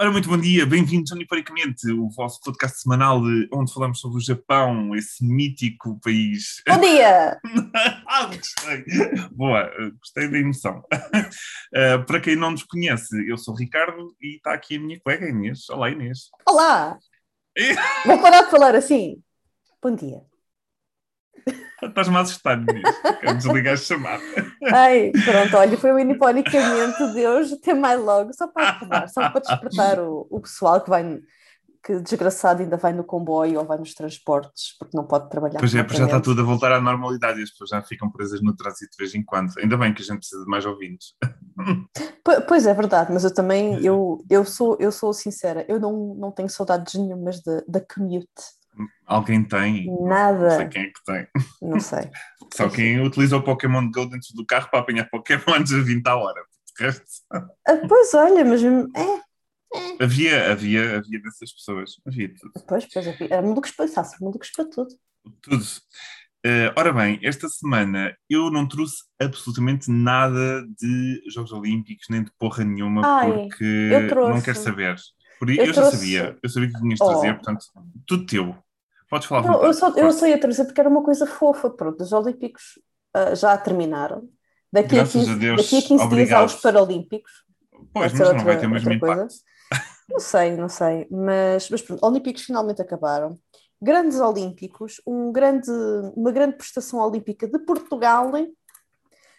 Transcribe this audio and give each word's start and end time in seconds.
Ora, 0.00 0.10
muito 0.10 0.30
bom 0.30 0.38
dia, 0.38 0.64
bem-vindos 0.64 1.12
Uniparicamente, 1.12 1.92
o 1.92 2.08
vosso 2.08 2.40
podcast 2.40 2.80
semanal 2.80 3.20
de, 3.20 3.46
onde 3.52 3.70
falamos 3.70 4.00
sobre 4.00 4.16
o 4.16 4.24
Japão, 4.24 4.96
esse 4.96 5.22
mítico 5.22 6.00
país. 6.00 6.62
Bom 6.66 6.80
dia! 6.80 7.38
ah, 8.08 8.24
gostei! 8.24 8.82
Boa, 9.30 9.70
gostei 9.98 10.26
da 10.30 10.38
emoção. 10.38 10.82
Uh, 10.88 12.00
para 12.08 12.18
quem 12.18 12.34
não 12.34 12.52
nos 12.52 12.62
conhece, 12.62 13.14
eu 13.28 13.36
sou 13.36 13.52
o 13.52 13.56
Ricardo 13.58 14.16
e 14.22 14.36
está 14.36 14.54
aqui 14.54 14.76
a 14.76 14.80
minha 14.80 14.98
colega 14.98 15.28
Inês. 15.28 15.68
Olá, 15.68 15.90
Inês. 15.90 16.30
Olá! 16.48 16.98
Vou 18.06 18.18
parar 18.22 18.44
de 18.44 18.50
falar 18.50 18.74
assim. 18.74 19.22
Bom 19.82 19.94
dia. 19.94 20.22
Estás-me 21.82 22.16
a 22.16 22.20
assustar, 22.20 22.58
Inês. 22.60 22.82
Quero 23.20 23.36
desligar 23.36 23.74
a 23.74 23.76
chamada. 23.76 24.22
Ai, 24.72 25.12
pronto, 25.24 25.56
olha, 25.56 25.78
foi 25.78 25.92
um 25.92 25.96
uniponicamente 25.96 27.12
Deus 27.14 27.50
ter 27.60 27.74
mais 27.74 28.00
logo, 28.00 28.32
só 28.32 28.46
para 28.46 28.68
acordar, 28.70 29.08
só 29.08 29.30
para 29.30 29.40
despertar 29.40 30.00
o, 30.00 30.26
o 30.30 30.40
pessoal 30.40 30.80
que 30.80 30.90
vai, 30.90 31.20
que 31.82 31.98
desgraçado 32.00 32.62
ainda 32.62 32.76
vai 32.76 32.92
no 32.92 33.02
comboio 33.02 33.58
ou 33.58 33.64
vai 33.64 33.78
nos 33.78 33.94
transportes, 33.94 34.76
porque 34.78 34.96
não 34.96 35.06
pode 35.06 35.30
trabalhar. 35.30 35.58
Pois 35.58 35.74
é, 35.74 35.86
já 35.88 36.04
está 36.04 36.20
tudo 36.20 36.42
a 36.42 36.44
voltar 36.44 36.72
à 36.72 36.80
normalidade 36.80 37.40
e 37.40 37.42
as 37.42 37.50
pessoas 37.50 37.70
já 37.70 37.82
ficam 37.82 38.10
presas 38.10 38.42
no 38.42 38.54
trânsito 38.54 38.92
de 38.92 38.98
vez 38.98 39.14
em 39.14 39.24
quando. 39.24 39.52
Ainda 39.58 39.76
bem 39.76 39.94
que 39.94 40.02
a 40.02 40.04
gente 40.04 40.18
precisa 40.18 40.44
de 40.44 40.50
mais 40.50 40.64
ouvintes. 40.66 41.14
Pois 42.46 42.66
é 42.66 42.72
verdade, 42.72 43.12
mas 43.12 43.24
eu 43.24 43.34
também, 43.34 43.84
eu, 43.84 44.24
eu, 44.30 44.44
sou, 44.44 44.76
eu 44.78 44.92
sou 44.92 45.12
sincera, 45.12 45.64
eu 45.68 45.80
não, 45.80 46.14
não 46.14 46.30
tenho 46.30 46.48
saudades 46.48 46.94
nenhumas 46.94 47.42
da 47.66 47.80
commute. 47.80 48.28
Alguém 49.10 49.42
tem? 49.42 49.86
Nada. 50.02 50.50
Não 50.50 50.56
sei 50.56 50.68
quem 50.68 50.82
é 50.82 50.86
que 50.86 51.04
tem. 51.04 51.26
Não 51.60 51.80
sei. 51.80 52.08
Só 52.54 52.68
quem 52.68 53.00
utiliza 53.00 53.36
o 53.36 53.42
Pokémon 53.42 53.90
Go 53.90 54.06
dentro 54.06 54.32
do 54.34 54.46
carro 54.46 54.70
para 54.70 54.78
apanhar 54.78 55.10
Pokémons 55.10 55.72
a 55.72 55.80
20 55.82 56.06
à 56.06 56.16
hora. 56.16 56.40
Resto... 56.78 57.04
Ah, 57.32 57.76
pois 57.88 58.14
olha, 58.14 58.44
mas 58.44 58.62
é, 58.62 58.68
é. 58.68 60.04
Havia, 60.04 60.52
havia, 60.52 60.98
havia 60.98 61.20
dessas 61.22 61.52
pessoas. 61.52 61.96
Havia 62.06 62.32
tudo. 62.32 62.52
Pois, 62.68 62.86
pois 62.86 63.08
havia. 63.08 63.26
Era 63.32 63.42
malucos 63.42 63.72
para 63.72 63.86
isso, 63.86 64.00
malucos 64.20 64.50
para 64.52 64.64
tudo. 64.66 64.94
Tudo. 65.42 65.64
Uh, 66.46 66.70
ora 66.76 66.92
bem, 66.92 67.18
esta 67.22 67.48
semana 67.48 68.16
eu 68.28 68.48
não 68.48 68.66
trouxe 68.66 69.02
absolutamente 69.20 69.90
nada 69.90 70.64
de 70.80 71.20
Jogos 71.34 71.52
Olímpicos, 71.52 72.06
nem 72.08 72.22
de 72.22 72.30
porra 72.38 72.64
nenhuma, 72.64 73.02
Ai, 73.04 73.30
porque 73.30 73.90
não 74.14 74.40
quero 74.40 74.56
saber. 74.56 74.96
Por, 75.38 75.50
eu, 75.50 75.56
eu 75.56 75.72
trouxe... 75.72 75.90
já 75.90 75.98
sabia, 75.98 76.38
eu 76.42 76.48
sabia 76.48 76.68
que 76.70 76.80
tinhas 76.80 76.98
de 76.98 77.04
trazer, 77.04 77.30
oh. 77.30 77.34
portanto, 77.34 77.64
tudo 78.06 78.24
teu. 78.24 78.56
Podes 79.10 79.26
falar 79.26 79.42
não, 79.42 79.64
eu, 79.64 79.74
só, 79.74 79.90
eu 79.96 80.12
só 80.12 80.24
ia 80.28 80.38
trazer 80.38 80.64
porque 80.64 80.80
era 80.80 80.88
uma 80.88 81.02
coisa 81.02 81.26
fofa. 81.26 81.68
Pronto, 81.68 82.00
os 82.00 82.12
Olímpicos 82.12 82.78
uh, 83.16 83.34
já 83.34 83.58
terminaram. 83.58 84.28
Daqui 84.72 85.00
a 85.00 85.04
15, 85.04 85.32
a 85.32 85.34
Deus, 85.34 85.62
daqui 85.62 85.78
a 85.78 85.82
15 85.82 86.08
dias 86.08 86.32
aos 86.32 86.54
Paralímpicos. 86.54 87.32
Pois, 87.92 88.12
mas 88.12 88.20
outra, 88.20 88.38
não 88.38 88.44
vai 88.44 88.58
ter 88.58 88.66
o 88.66 88.70
mesmo 88.70 88.92
impacto. 88.92 89.16
Coisa. 89.16 89.36
Não 90.10 90.18
sei, 90.18 90.56
não 90.56 90.68
sei. 90.68 91.06
Mas, 91.08 91.70
mas 91.70 91.82
pronto, 91.82 92.04
Olímpicos 92.04 92.42
finalmente 92.42 92.82
acabaram. 92.82 93.38
Grandes 93.80 94.18
Olímpicos, 94.18 95.00
um 95.06 95.30
grande, 95.30 95.70
uma 96.16 96.32
grande 96.32 96.56
prestação 96.56 96.98
olímpica 96.98 97.46
de 97.46 97.60
Portugal. 97.60 98.32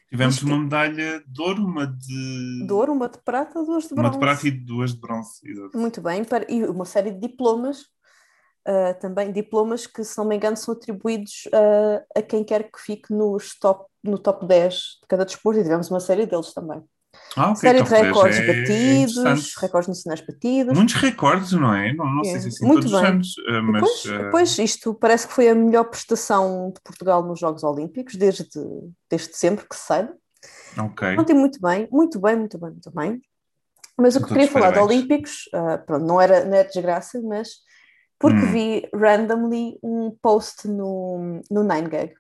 Tivemos 0.10 0.36
Isto... 0.36 0.46
uma 0.46 0.58
medalha 0.58 1.22
de 1.28 1.42
ouro, 1.42 1.62
uma 1.62 1.86
de. 1.86 2.66
De 2.66 2.72
ouro, 2.72 2.94
uma 2.94 3.10
de 3.10 3.18
prata, 3.18 3.62
duas 3.66 3.84
de 3.84 3.94
bronze. 3.94 4.08
Uma 4.08 4.12
de 4.12 4.20
prata 4.20 4.48
e 4.48 4.52
duas 4.52 4.94
de 4.94 5.02
bronze, 5.02 5.32
exato. 5.44 5.78
Muito 5.78 6.00
bem, 6.00 6.26
e 6.48 6.64
uma 6.64 6.86
série 6.86 7.12
de 7.12 7.20
diplomas 7.20 7.88
uh, 8.68 9.00
também 9.00 9.32
diplomas 9.32 9.88
que, 9.88 10.04
se 10.04 10.18
não 10.18 10.26
me 10.26 10.36
engano, 10.36 10.58
são 10.58 10.74
atribuídos 10.74 11.46
uh, 11.48 12.04
a 12.16 12.22
quem 12.22 12.44
quer 12.44 12.64
que 12.72 12.80
fique 12.80 13.14
nos 13.14 13.58
top, 13.58 13.86
no 14.04 14.18
top 14.18 14.46
10 14.46 14.76
de 14.76 15.08
cada 15.08 15.26
desporto 15.26 15.60
e 15.60 15.64
tivemos 15.64 15.90
uma 15.90 16.00
série 16.00 16.26
deles 16.26 16.54
também. 16.54 16.82
Ah, 17.36 17.52
okay. 17.52 17.56
Série 17.56 17.84
de 17.84 17.90
recordes 17.90 18.40
é 18.40 18.48
batidos, 18.48 19.56
recordes 19.58 19.88
nacionais 19.90 20.22
batidos. 20.22 20.78
Muitos 20.78 20.96
recordes, 20.96 21.52
não 21.52 21.74
é? 21.74 21.94
Não, 21.94 22.06
não 22.06 22.22
é. 22.22 22.24
sei 22.24 22.40
se 22.40 22.46
é 22.46 22.50
assim 22.50 22.66
Muito 22.66 22.88
todos 22.88 22.92
bem. 22.92 23.02
os 23.02 23.10
anos, 23.10 23.36
ah, 23.50 23.62
mas... 23.62 23.82
Pois, 23.82 24.32
pois, 24.32 24.60
isto 24.60 24.94
parece 24.94 25.28
que 25.28 25.34
foi 25.34 25.50
a 25.50 25.56
melhor 25.56 25.86
prestação 25.86 26.72
de 26.74 26.82
Portugal 26.82 27.24
nos 27.24 27.40
Jogos 27.40 27.64
Olímpicos, 27.64 28.16
desde, 28.16 28.48
desde 29.10 29.36
sempre 29.36 29.68
que 29.68 29.76
se 29.76 29.84
saiba. 29.84 30.14
Ok. 30.78 31.18
Ontem 31.18 31.34
muito 31.34 31.60
bem, 31.62 31.88
muito 31.92 32.20
bem, 32.20 32.36
muito 32.36 32.58
bem, 32.58 32.72
muito 32.72 32.92
bem. 32.92 33.22
Mas 33.98 34.16
o 34.16 34.22
que 34.22 34.30
queria 34.30 34.48
falar 34.48 34.72
de 34.72 34.80
Olímpicos, 34.80 35.50
uh, 35.54 35.86
pronto, 35.86 36.06
não 36.06 36.20
era, 36.20 36.44
não 36.46 36.56
era 36.56 36.68
desgraça, 36.68 37.22
mas 37.22 37.50
porque 38.22 38.38
hum. 38.38 38.52
vi 38.52 38.90
randomly 38.94 39.80
um 39.82 40.12
post 40.22 40.68
no, 40.68 41.42
no 41.50 41.64
9gag 41.64 42.14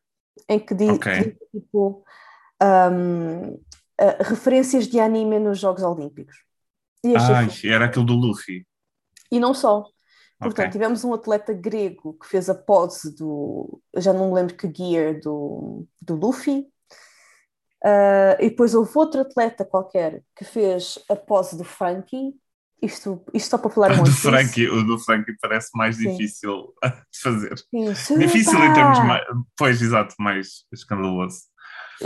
em 0.50 0.60
que 0.60 0.74
diz 0.74 0.90
okay. 0.90 1.38
tipo 1.52 2.04
um, 2.62 3.54
uh, 3.54 4.24
referências 4.24 4.88
de 4.88 5.00
anime 5.00 5.40
nos 5.40 5.60
Jogos 5.60 5.84
Olímpicos. 5.84 6.36
E 7.04 7.16
Ai, 7.16 7.48
era 7.66 7.86
aquilo 7.86 8.06
do 8.06 8.14
Luffy. 8.14 8.66
E 9.32 9.40
não 9.40 9.54
só. 9.54 9.86
Portanto, 10.40 10.60
okay. 10.60 10.72
tivemos 10.72 11.04
um 11.04 11.14
atleta 11.14 11.54
grego 11.54 12.18
que 12.20 12.28
fez 12.28 12.50
a 12.50 12.56
pose 12.56 13.16
do. 13.16 13.80
Já 13.98 14.12
não 14.12 14.30
me 14.30 14.34
lembro 14.34 14.56
que 14.56 14.72
gear 14.72 15.20
do, 15.20 15.86
do 16.02 16.16
Luffy. 16.16 16.68
Uh, 17.84 18.38
e 18.40 18.50
depois 18.50 18.76
houve 18.76 18.92
outro 18.96 19.22
atleta 19.22 19.66
qualquer 19.66 20.24
que 20.36 20.44
fez 20.44 21.00
a 21.10 21.16
pose 21.16 21.58
do 21.58 21.64
Frankie 21.64 22.36
isto, 22.82 23.24
isto 23.34 23.50
só 23.50 23.58
para 23.58 23.70
falar 23.70 23.96
muito. 23.96 24.12
Frankie, 24.12 24.68
o 24.68 24.84
do 24.84 24.98
Frankie 24.98 25.36
parece 25.40 25.70
mais 25.76 25.98
Sim. 25.98 26.12
difícil 26.12 26.74
de 26.84 27.20
fazer. 27.22 27.58
Sim, 27.96 28.18
difícil 28.18 28.58
em 28.64 28.74
termos 28.74 29.00
mais. 29.00 29.24
Pois, 29.56 29.82
exato, 29.82 30.16
mais 30.20 30.66
escandaloso. 30.74 31.52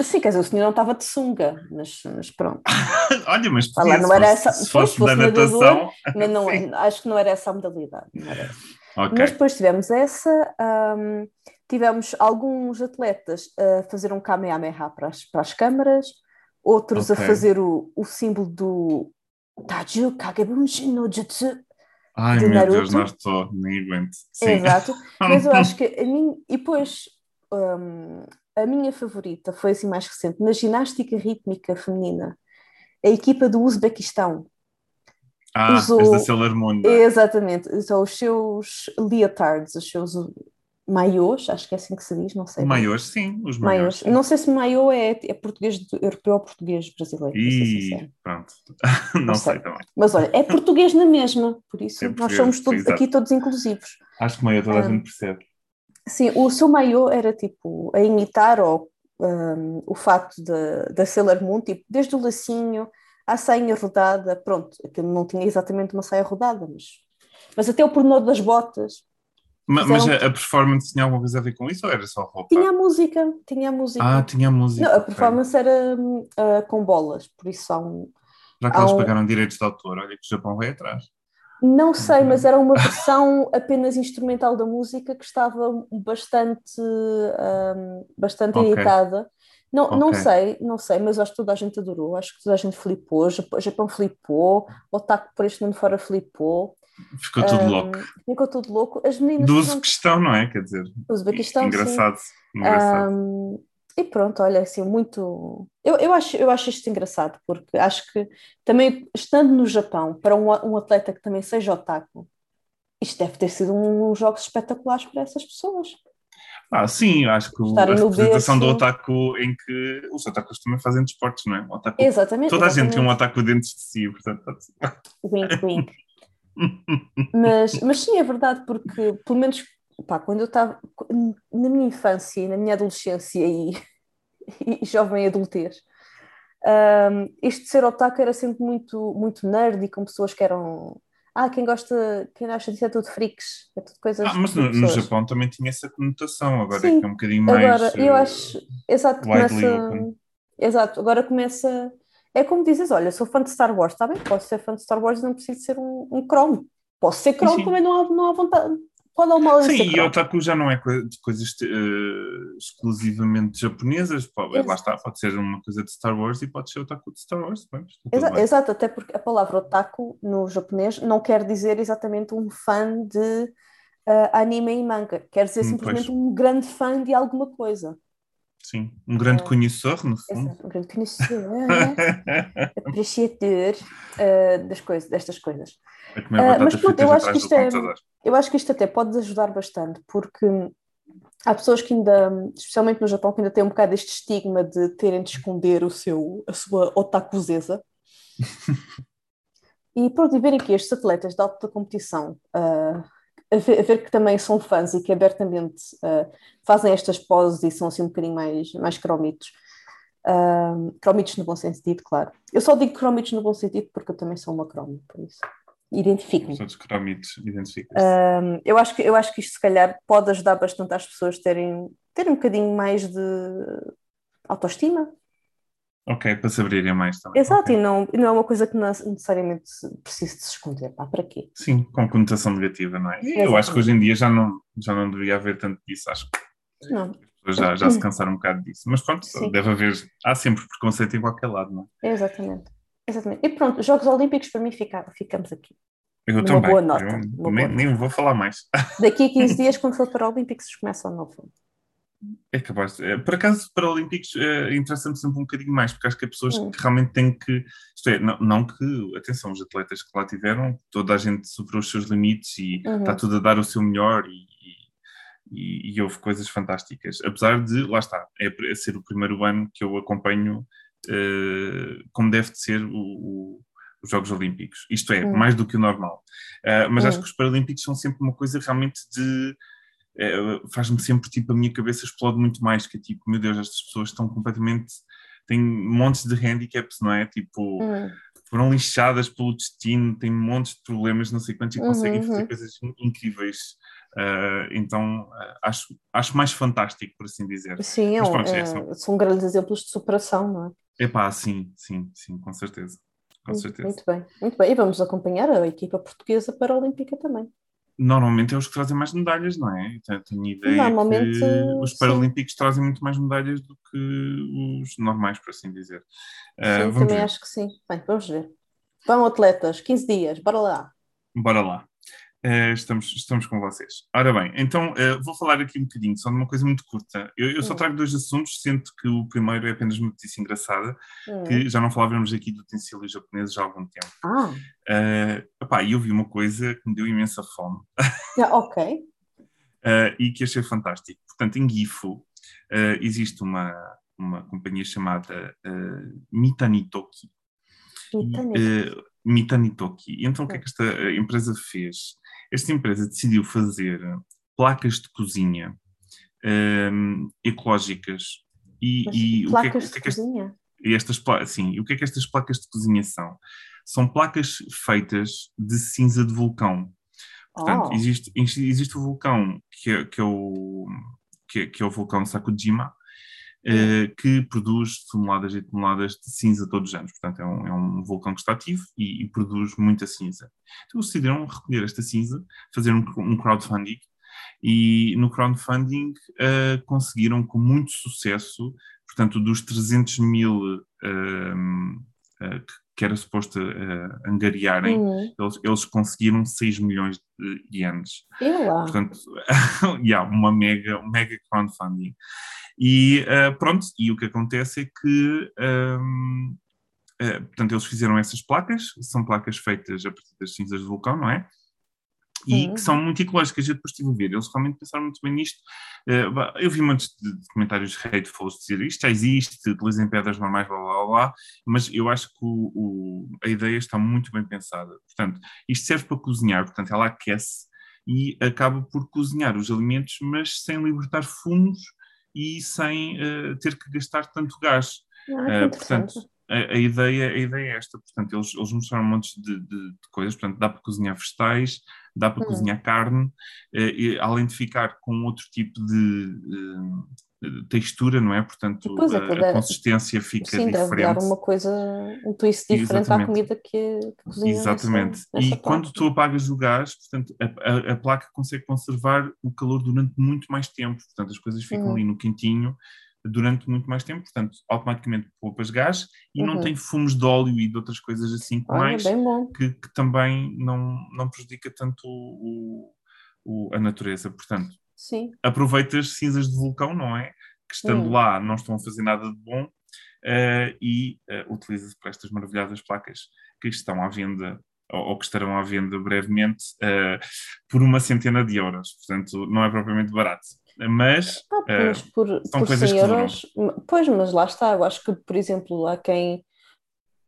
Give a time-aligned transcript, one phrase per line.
[0.04, 2.62] Sim, quer dizer, o senhor não estava de sunga, mas, mas pronto.
[3.28, 5.90] Olha, mas podia, não era essa, se fosse, da natação.
[6.14, 6.48] Mas não,
[6.80, 8.08] acho que não era essa a modalidade.
[8.14, 9.18] Okay.
[9.18, 10.54] Mas depois tivemos essa,
[10.98, 11.28] um,
[11.70, 16.08] tivemos alguns atletas a fazer um kamehameha para as, para as câmaras,
[16.62, 17.24] outros okay.
[17.24, 19.14] a fazer o, o símbolo do
[19.68, 21.58] Taju Kagebunshi no Jutsu.
[22.16, 22.78] Ai meu Naruto.
[22.78, 24.16] Deus, não estou, nem aguento.
[24.32, 24.52] Sim.
[24.52, 27.10] Exato, mas eu acho que a mim, e depois
[27.52, 28.24] um,
[28.56, 32.38] a minha favorita foi assim mais recente, na ginástica rítmica feminina,
[33.04, 34.46] a equipa do Uzbequistão.
[35.54, 36.82] Ah, usou, da Sailor Moon.
[36.86, 37.04] É?
[37.04, 40.16] Exatamente, usou os seus leotards, os seus
[40.88, 42.64] maiôs, acho que é assim que se diz, não sei.
[42.64, 44.04] Maiôs, sim, os maiôs.
[44.04, 47.36] Não sei se maiô é, é português europeu ou português brasileiro.
[47.38, 48.54] E pronto,
[49.16, 49.54] não, não sei.
[49.54, 49.62] sei.
[49.62, 49.80] também.
[49.96, 53.98] Mas olha, é português na mesma, por isso é nós somos todos, aqui todos inclusivos.
[54.20, 55.46] Acho que maiô toda a gente percebe.
[56.08, 60.36] Sim, o seu maiô era tipo a imitar ou, um, o facto
[60.94, 62.88] da Sailor Moon, tipo, desde o lacinho
[63.26, 66.84] à sainha rodada, pronto, aquilo não tinha exatamente uma saia rodada, mas,
[67.58, 69.04] mas até o pormenor das botas,
[69.68, 72.24] mas, mas a, a, performance tinha alguma coisa a ver com isso ou era só
[72.24, 72.48] roupa?
[72.50, 74.06] Tinha a música, tinha a música.
[74.06, 74.88] Ah, tinha a música.
[74.88, 75.72] Não, a performance okay.
[75.72, 78.10] era uh, com bolas, por isso há um.
[78.62, 78.98] Já que eles um...
[78.98, 81.06] pagaram direitos de autor, olha que o Japão vai atrás.
[81.62, 88.58] Não sei, mas era uma versão apenas instrumental da música que estava bastante, um, bastante
[88.60, 88.74] okay.
[88.74, 89.28] editada.
[89.72, 89.98] Não, okay.
[89.98, 92.58] não sei, não sei, mas acho que toda a gente adorou, acho que toda a
[92.58, 96.76] gente flipou, o Japão flipou, o Otaku por este mundo fora flipou.
[97.20, 98.00] Ficou tudo um, louco.
[98.26, 99.08] Ficou tudo louco.
[99.08, 99.48] As meninas.
[99.48, 100.48] Do Uzbequistão, não é?
[100.48, 100.84] Quer dizer.
[101.10, 101.66] Uzbequistão.
[101.66, 102.18] Engraçado.
[102.18, 102.60] Sim.
[102.60, 103.12] engraçado.
[103.12, 103.64] Um,
[103.98, 105.68] e pronto, olha, assim, muito.
[105.84, 108.28] Eu, eu, acho, eu acho isto engraçado, porque acho que
[108.64, 112.28] também, estando no Japão, para um, um atleta que também seja otaku,
[113.02, 115.90] isto deve ter sido um, um jogos espetaculares para essas pessoas.
[116.70, 121.04] Ah, sim, acho que Estar a representação do otaku em que os otakus também fazem
[121.04, 121.66] desportos, não é?
[121.70, 122.50] Otaku, exatamente.
[122.50, 122.80] Toda exatamente.
[122.80, 124.44] a gente tem um otaku dentro de si, portanto.
[125.24, 125.94] Wink, wink.
[127.34, 129.64] Mas, mas sim, é verdade, porque pelo menos
[130.08, 130.80] pá, quando eu estava
[131.52, 133.72] na minha infância e na minha adolescência e,
[134.82, 135.82] e jovem adultez,
[136.66, 141.00] um, isto de ser otaku era sempre muito, muito nerd e com pessoas que eram.
[141.34, 144.26] Ah, quem gosta, quem acha disso é tudo freaks, é tudo coisas.
[144.28, 147.12] Ah, mas no, no, Japão também tinha essa conotação, agora Sim, é que é um
[147.12, 147.82] bocadinho mais.
[147.82, 148.62] Agora, eu acho.
[148.88, 149.90] Exato, começa.
[150.58, 151.92] Exato, agora começa.
[152.36, 154.18] É como dizes, olha, sou fã de Star Wars, está bem?
[154.18, 156.68] Posso ser fã de Star Wars e não preciso ser um, um Chrome.
[157.00, 158.76] Posso ser Chrome, também não há, não há vontade.
[159.18, 164.62] É o mal Sim, e otaku já não é de coisas uh, exclusivamente japonesas, pode,
[164.62, 167.40] lá está, pode ser uma coisa de Star Wars e pode ser otaku de Star
[167.40, 167.66] Wars.
[167.72, 172.50] Bem, Exa exato, até porque a palavra otaku no japonês não quer dizer exatamente um
[172.50, 173.44] fã de
[174.06, 176.18] uh, anime e manga, quer dizer hum, simplesmente pois.
[176.18, 177.98] um grande fã de alguma coisa.
[178.68, 180.50] Sim, um grande uh, conhecedor, no fundo.
[180.50, 181.68] Exato, um grande conhecedor,
[182.84, 185.74] apreciador uh, das coisas, destas coisas.
[186.18, 187.70] Uh, mas pronto, eu acho, que isto é,
[188.24, 190.48] eu acho que isto até pode ajudar bastante, porque
[191.46, 194.90] há pessoas que ainda, especialmente no Japão, que ainda têm um bocado este estigma de
[194.96, 197.84] terem de esconder o seu, a sua otakuzeza.
[199.96, 203.04] e pronto, e verem que estes atletas de alta competição, uh,
[203.52, 206.32] a, ver, a, ver, que também são fãs e que abertamente uh,
[206.64, 209.52] fazem estas poses e são assim um bocadinho mais, mais cromitos.
[210.28, 212.32] Uh, cromitos no bom sentido, claro.
[212.52, 215.40] Eu só digo cromitos no bom sentido porque eu também sou uma cromo, por isso
[215.92, 216.58] identifico-me.
[216.58, 220.56] Todos cromitos, identificam um, eu, acho que, eu acho que isto, se calhar, pode ajudar
[220.56, 223.22] bastante as pessoas terem, terem um bocadinho mais de
[224.48, 225.12] autoestima.
[226.08, 227.42] Ok, para se abrirem mais também.
[227.42, 227.76] Exato, okay.
[227.76, 229.64] e não, não é uma coisa que não necessariamente
[230.04, 230.92] precisa de se esconder.
[230.92, 231.50] Pá, para quê?
[231.56, 233.22] Sim, com conotação negativa, não é?
[233.24, 236.10] E eu acho que hoje em dia já não, já não deveria haver tanto disso,
[236.12, 237.12] acho que não.
[237.48, 238.84] já, já se cansaram um bocado disso.
[238.86, 239.50] Mas pronto, Sim.
[239.50, 239.94] deve haver,
[240.24, 242.12] há sempre preconceito em qualquer lado, não é?
[242.12, 242.72] Exatamente.
[243.08, 243.42] Exatamente.
[243.44, 245.76] E pronto, Jogos Olímpicos para mim ficaram, ficamos aqui.
[246.28, 246.70] Eu uma também.
[246.70, 248.68] Boa nota, eu nem, boa nem vou falar mais.
[249.00, 251.50] Daqui a 15 dias, quando for para Olímpicos, começa o novo.
[252.52, 252.98] É capaz.
[252.98, 256.30] De, por acaso, para Olímpicos, é, interessa-me sempre um bocadinho mais, porque acho que há
[256.30, 257.66] pessoas que realmente têm que.
[257.96, 259.18] Isto é, não, não, que.
[259.18, 263.00] Atenção, os atletas que lá tiveram, toda a gente superou os seus limites e uhum.
[263.00, 264.46] está tudo a dar o seu melhor e,
[265.52, 267.18] e, e, houve coisas fantásticas.
[267.24, 270.66] Apesar de, lá está, é, é ser o primeiro ano que eu acompanho
[271.10, 273.66] uh, como deve de ser o, o
[274.06, 274.86] os Jogos Olímpicos.
[274.90, 276.24] Isto é, mais do que o normal.
[276.64, 279.56] Uh, mas acho que os Paralímpicos são sempre uma coisa realmente de.
[280.18, 283.82] Uh, faz-me sempre tipo a minha cabeça explode muito mais que tipo meu Deus estas
[283.82, 284.94] pessoas estão completamente
[285.46, 288.10] têm montes de handicaps não é tipo hum.
[288.50, 292.42] foram lixadas pelo destino têm montes de problemas não sei quantos e uhum, conseguem fazer
[292.42, 292.48] uhum.
[292.48, 293.58] coisas incríveis
[294.18, 295.30] uh, então
[295.62, 299.82] acho acho mais fantástico por assim dizer sim Mas, pronto, é, é, são grandes exemplos
[299.82, 302.98] de superação não é é pá sim sim sim com certeza
[303.46, 303.88] com certeza.
[303.88, 304.72] Muito bem, muito bem.
[304.72, 307.48] E vamos acompanhar a equipa portuguesa para a Olímpica também.
[307.98, 310.00] Normalmente é os que trazem mais medalhas, não é?
[310.26, 312.58] Tenho ideia Normalmente, que os Paralímpicos sim.
[312.58, 316.04] trazem muito mais medalhas do que os normais, por assim dizer.
[316.60, 317.24] Uh, sim, também ver.
[317.24, 317.68] acho que sim.
[317.90, 318.52] Bem, vamos ver.
[319.08, 320.92] Vão atletas, 15 dias, bora lá.
[321.36, 321.88] Bora lá.
[322.46, 324.04] Uh, estamos, estamos com vocês.
[324.16, 327.34] Ora bem, então uh, vou falar aqui um bocadinho, só de uma coisa muito curta.
[327.36, 327.76] Eu, eu só hum.
[327.76, 330.96] trago dois assuntos, sendo que o primeiro é apenas uma notícia engraçada,
[331.28, 331.44] hum.
[331.46, 334.14] que já não falávamos aqui de utensílios japoneses há algum tempo.
[334.24, 334.50] Ah.
[334.52, 337.80] Uh, epá, eu vi uma coisa que me deu imensa fome.
[338.38, 338.94] Yeah, ok.
[339.40, 341.20] uh, e que achei fantástico.
[341.28, 342.24] Portanto, em Gifu
[343.02, 343.74] existe uma,
[344.20, 345.56] uma companhia chamada
[346.32, 347.32] Mitanitoki.
[348.14, 349.04] Mitanitoki.
[349.26, 350.26] Mitanitoki.
[350.26, 352.18] Então, o que é que esta empresa fez?
[352.52, 354.00] Esta empresa decidiu fazer
[354.56, 355.76] placas de cozinha
[356.46, 358.46] um, ecológicas
[358.82, 360.56] e, e placas o que é, que, de cozinha?
[360.84, 363.38] E estas, sim, o que é que estas placas de cozinha são?
[363.86, 366.92] São placas feitas de cinza de vulcão.
[367.54, 367.96] Portanto, oh.
[367.96, 370.88] existe, existe o vulcão que é, que é o,
[371.48, 372.94] que é, que é o vulcão Sakujima,
[374.18, 377.12] que produz toneladas e toneladas de cinza todos os anos.
[377.14, 380.52] Portanto, é um, é um vulcão que está ativo e, e, produz muita cinza.
[380.86, 382.44] Então, decidiram recolher esta cinza,
[382.74, 383.98] fazer um, um crowdfunding,
[384.62, 388.74] e no crowdfunding uh, conseguiram com muito sucesso,
[389.08, 392.06] portanto, dos 300 mil uh,
[392.96, 395.34] que era suposto uh, angariarem, uhum.
[395.38, 398.24] eles, eles, conseguiram 6 milhões de ienes.
[398.84, 399.20] Portanto,
[400.02, 402.16] yeah, uma mega, um mega crowdfunding.
[402.78, 406.56] E uh, pronto, e o que acontece é que, um,
[407.22, 410.88] uh, eh, portanto, eles fizeram essas placas, são placas feitas a partir das cinzas do
[410.88, 411.48] vulcão, não é?
[412.48, 413.68] E que são muito ecológicas.
[413.68, 415.58] Eu depois estive a ver, eles realmente pensaram muito bem nisto.
[416.58, 420.78] Eu vi muitos de, de comentários hateful dizer isto já existe, utilizem pedras normais, blá,
[420.78, 421.34] blá, blá,
[421.66, 424.92] mas eu acho que o, o, a ideia está muito bem pensada.
[425.08, 427.66] Portanto, isto serve para cozinhar, portanto, ela aquece
[428.08, 431.80] e acaba por cozinhar os alimentos, mas sem libertar fumos
[432.36, 435.00] e sem uh, ter que gastar tanto gás.
[435.30, 436.14] Ah, uh, portanto,
[436.50, 439.92] a, a, ideia, a ideia é esta, portanto, eles, eles mostraram um monte de, de,
[439.92, 441.80] de coisas, portanto, dá para cozinhar vegetais,
[442.16, 442.48] dá para hum.
[442.48, 446.40] cozinhar carne, uh, e, além de ficar com outro tipo de
[447.70, 448.42] textura, não é?
[448.42, 450.88] Portanto, é, a, a, consistência fica sim, diferente.
[450.88, 451.70] Sim, dar uma coisa,
[452.26, 453.24] um twist diferente Exatamente.
[453.24, 454.52] à comida que, que cozinha.
[454.52, 455.10] Exatamente.
[455.10, 455.64] Nessa, nessa e placa.
[455.64, 460.48] quando tu apagas o gás, portanto, a, a, placa consegue conservar o calor durante muito
[460.50, 461.02] mais tempo.
[461.04, 461.92] Portanto, as coisas ficam hum.
[461.92, 462.76] ali no quentinho
[463.26, 466.48] durante muito mais tempo, portanto, automaticamente poupas gás e uhum.
[466.48, 469.04] não tem fumos de óleo e de outras coisas assim com mais,
[469.56, 472.92] que, que, também não, não prejudica tanto o,
[473.44, 474.30] o, a natureza.
[474.30, 475.32] Portanto, Sim.
[475.44, 477.32] aproveitas cinzas de vulcão, não é?
[477.70, 478.12] Que estando hum.
[478.12, 482.82] lá não estão a fazer nada de bom uh, e uh, utiliza-se para estas maravilhosas
[482.82, 483.28] placas
[483.62, 484.60] que estão à venda
[484.92, 487.20] ou, ou que estarão à venda brevemente uh,
[487.70, 488.94] por uma centena de euros.
[488.94, 490.46] Portanto, não é propriamente barato.
[490.78, 493.46] Mas, ah, mas por, são por coisas 100 euros,
[493.88, 494.74] pois, mas lá está.
[494.74, 496.46] Eu acho que, por exemplo, há quem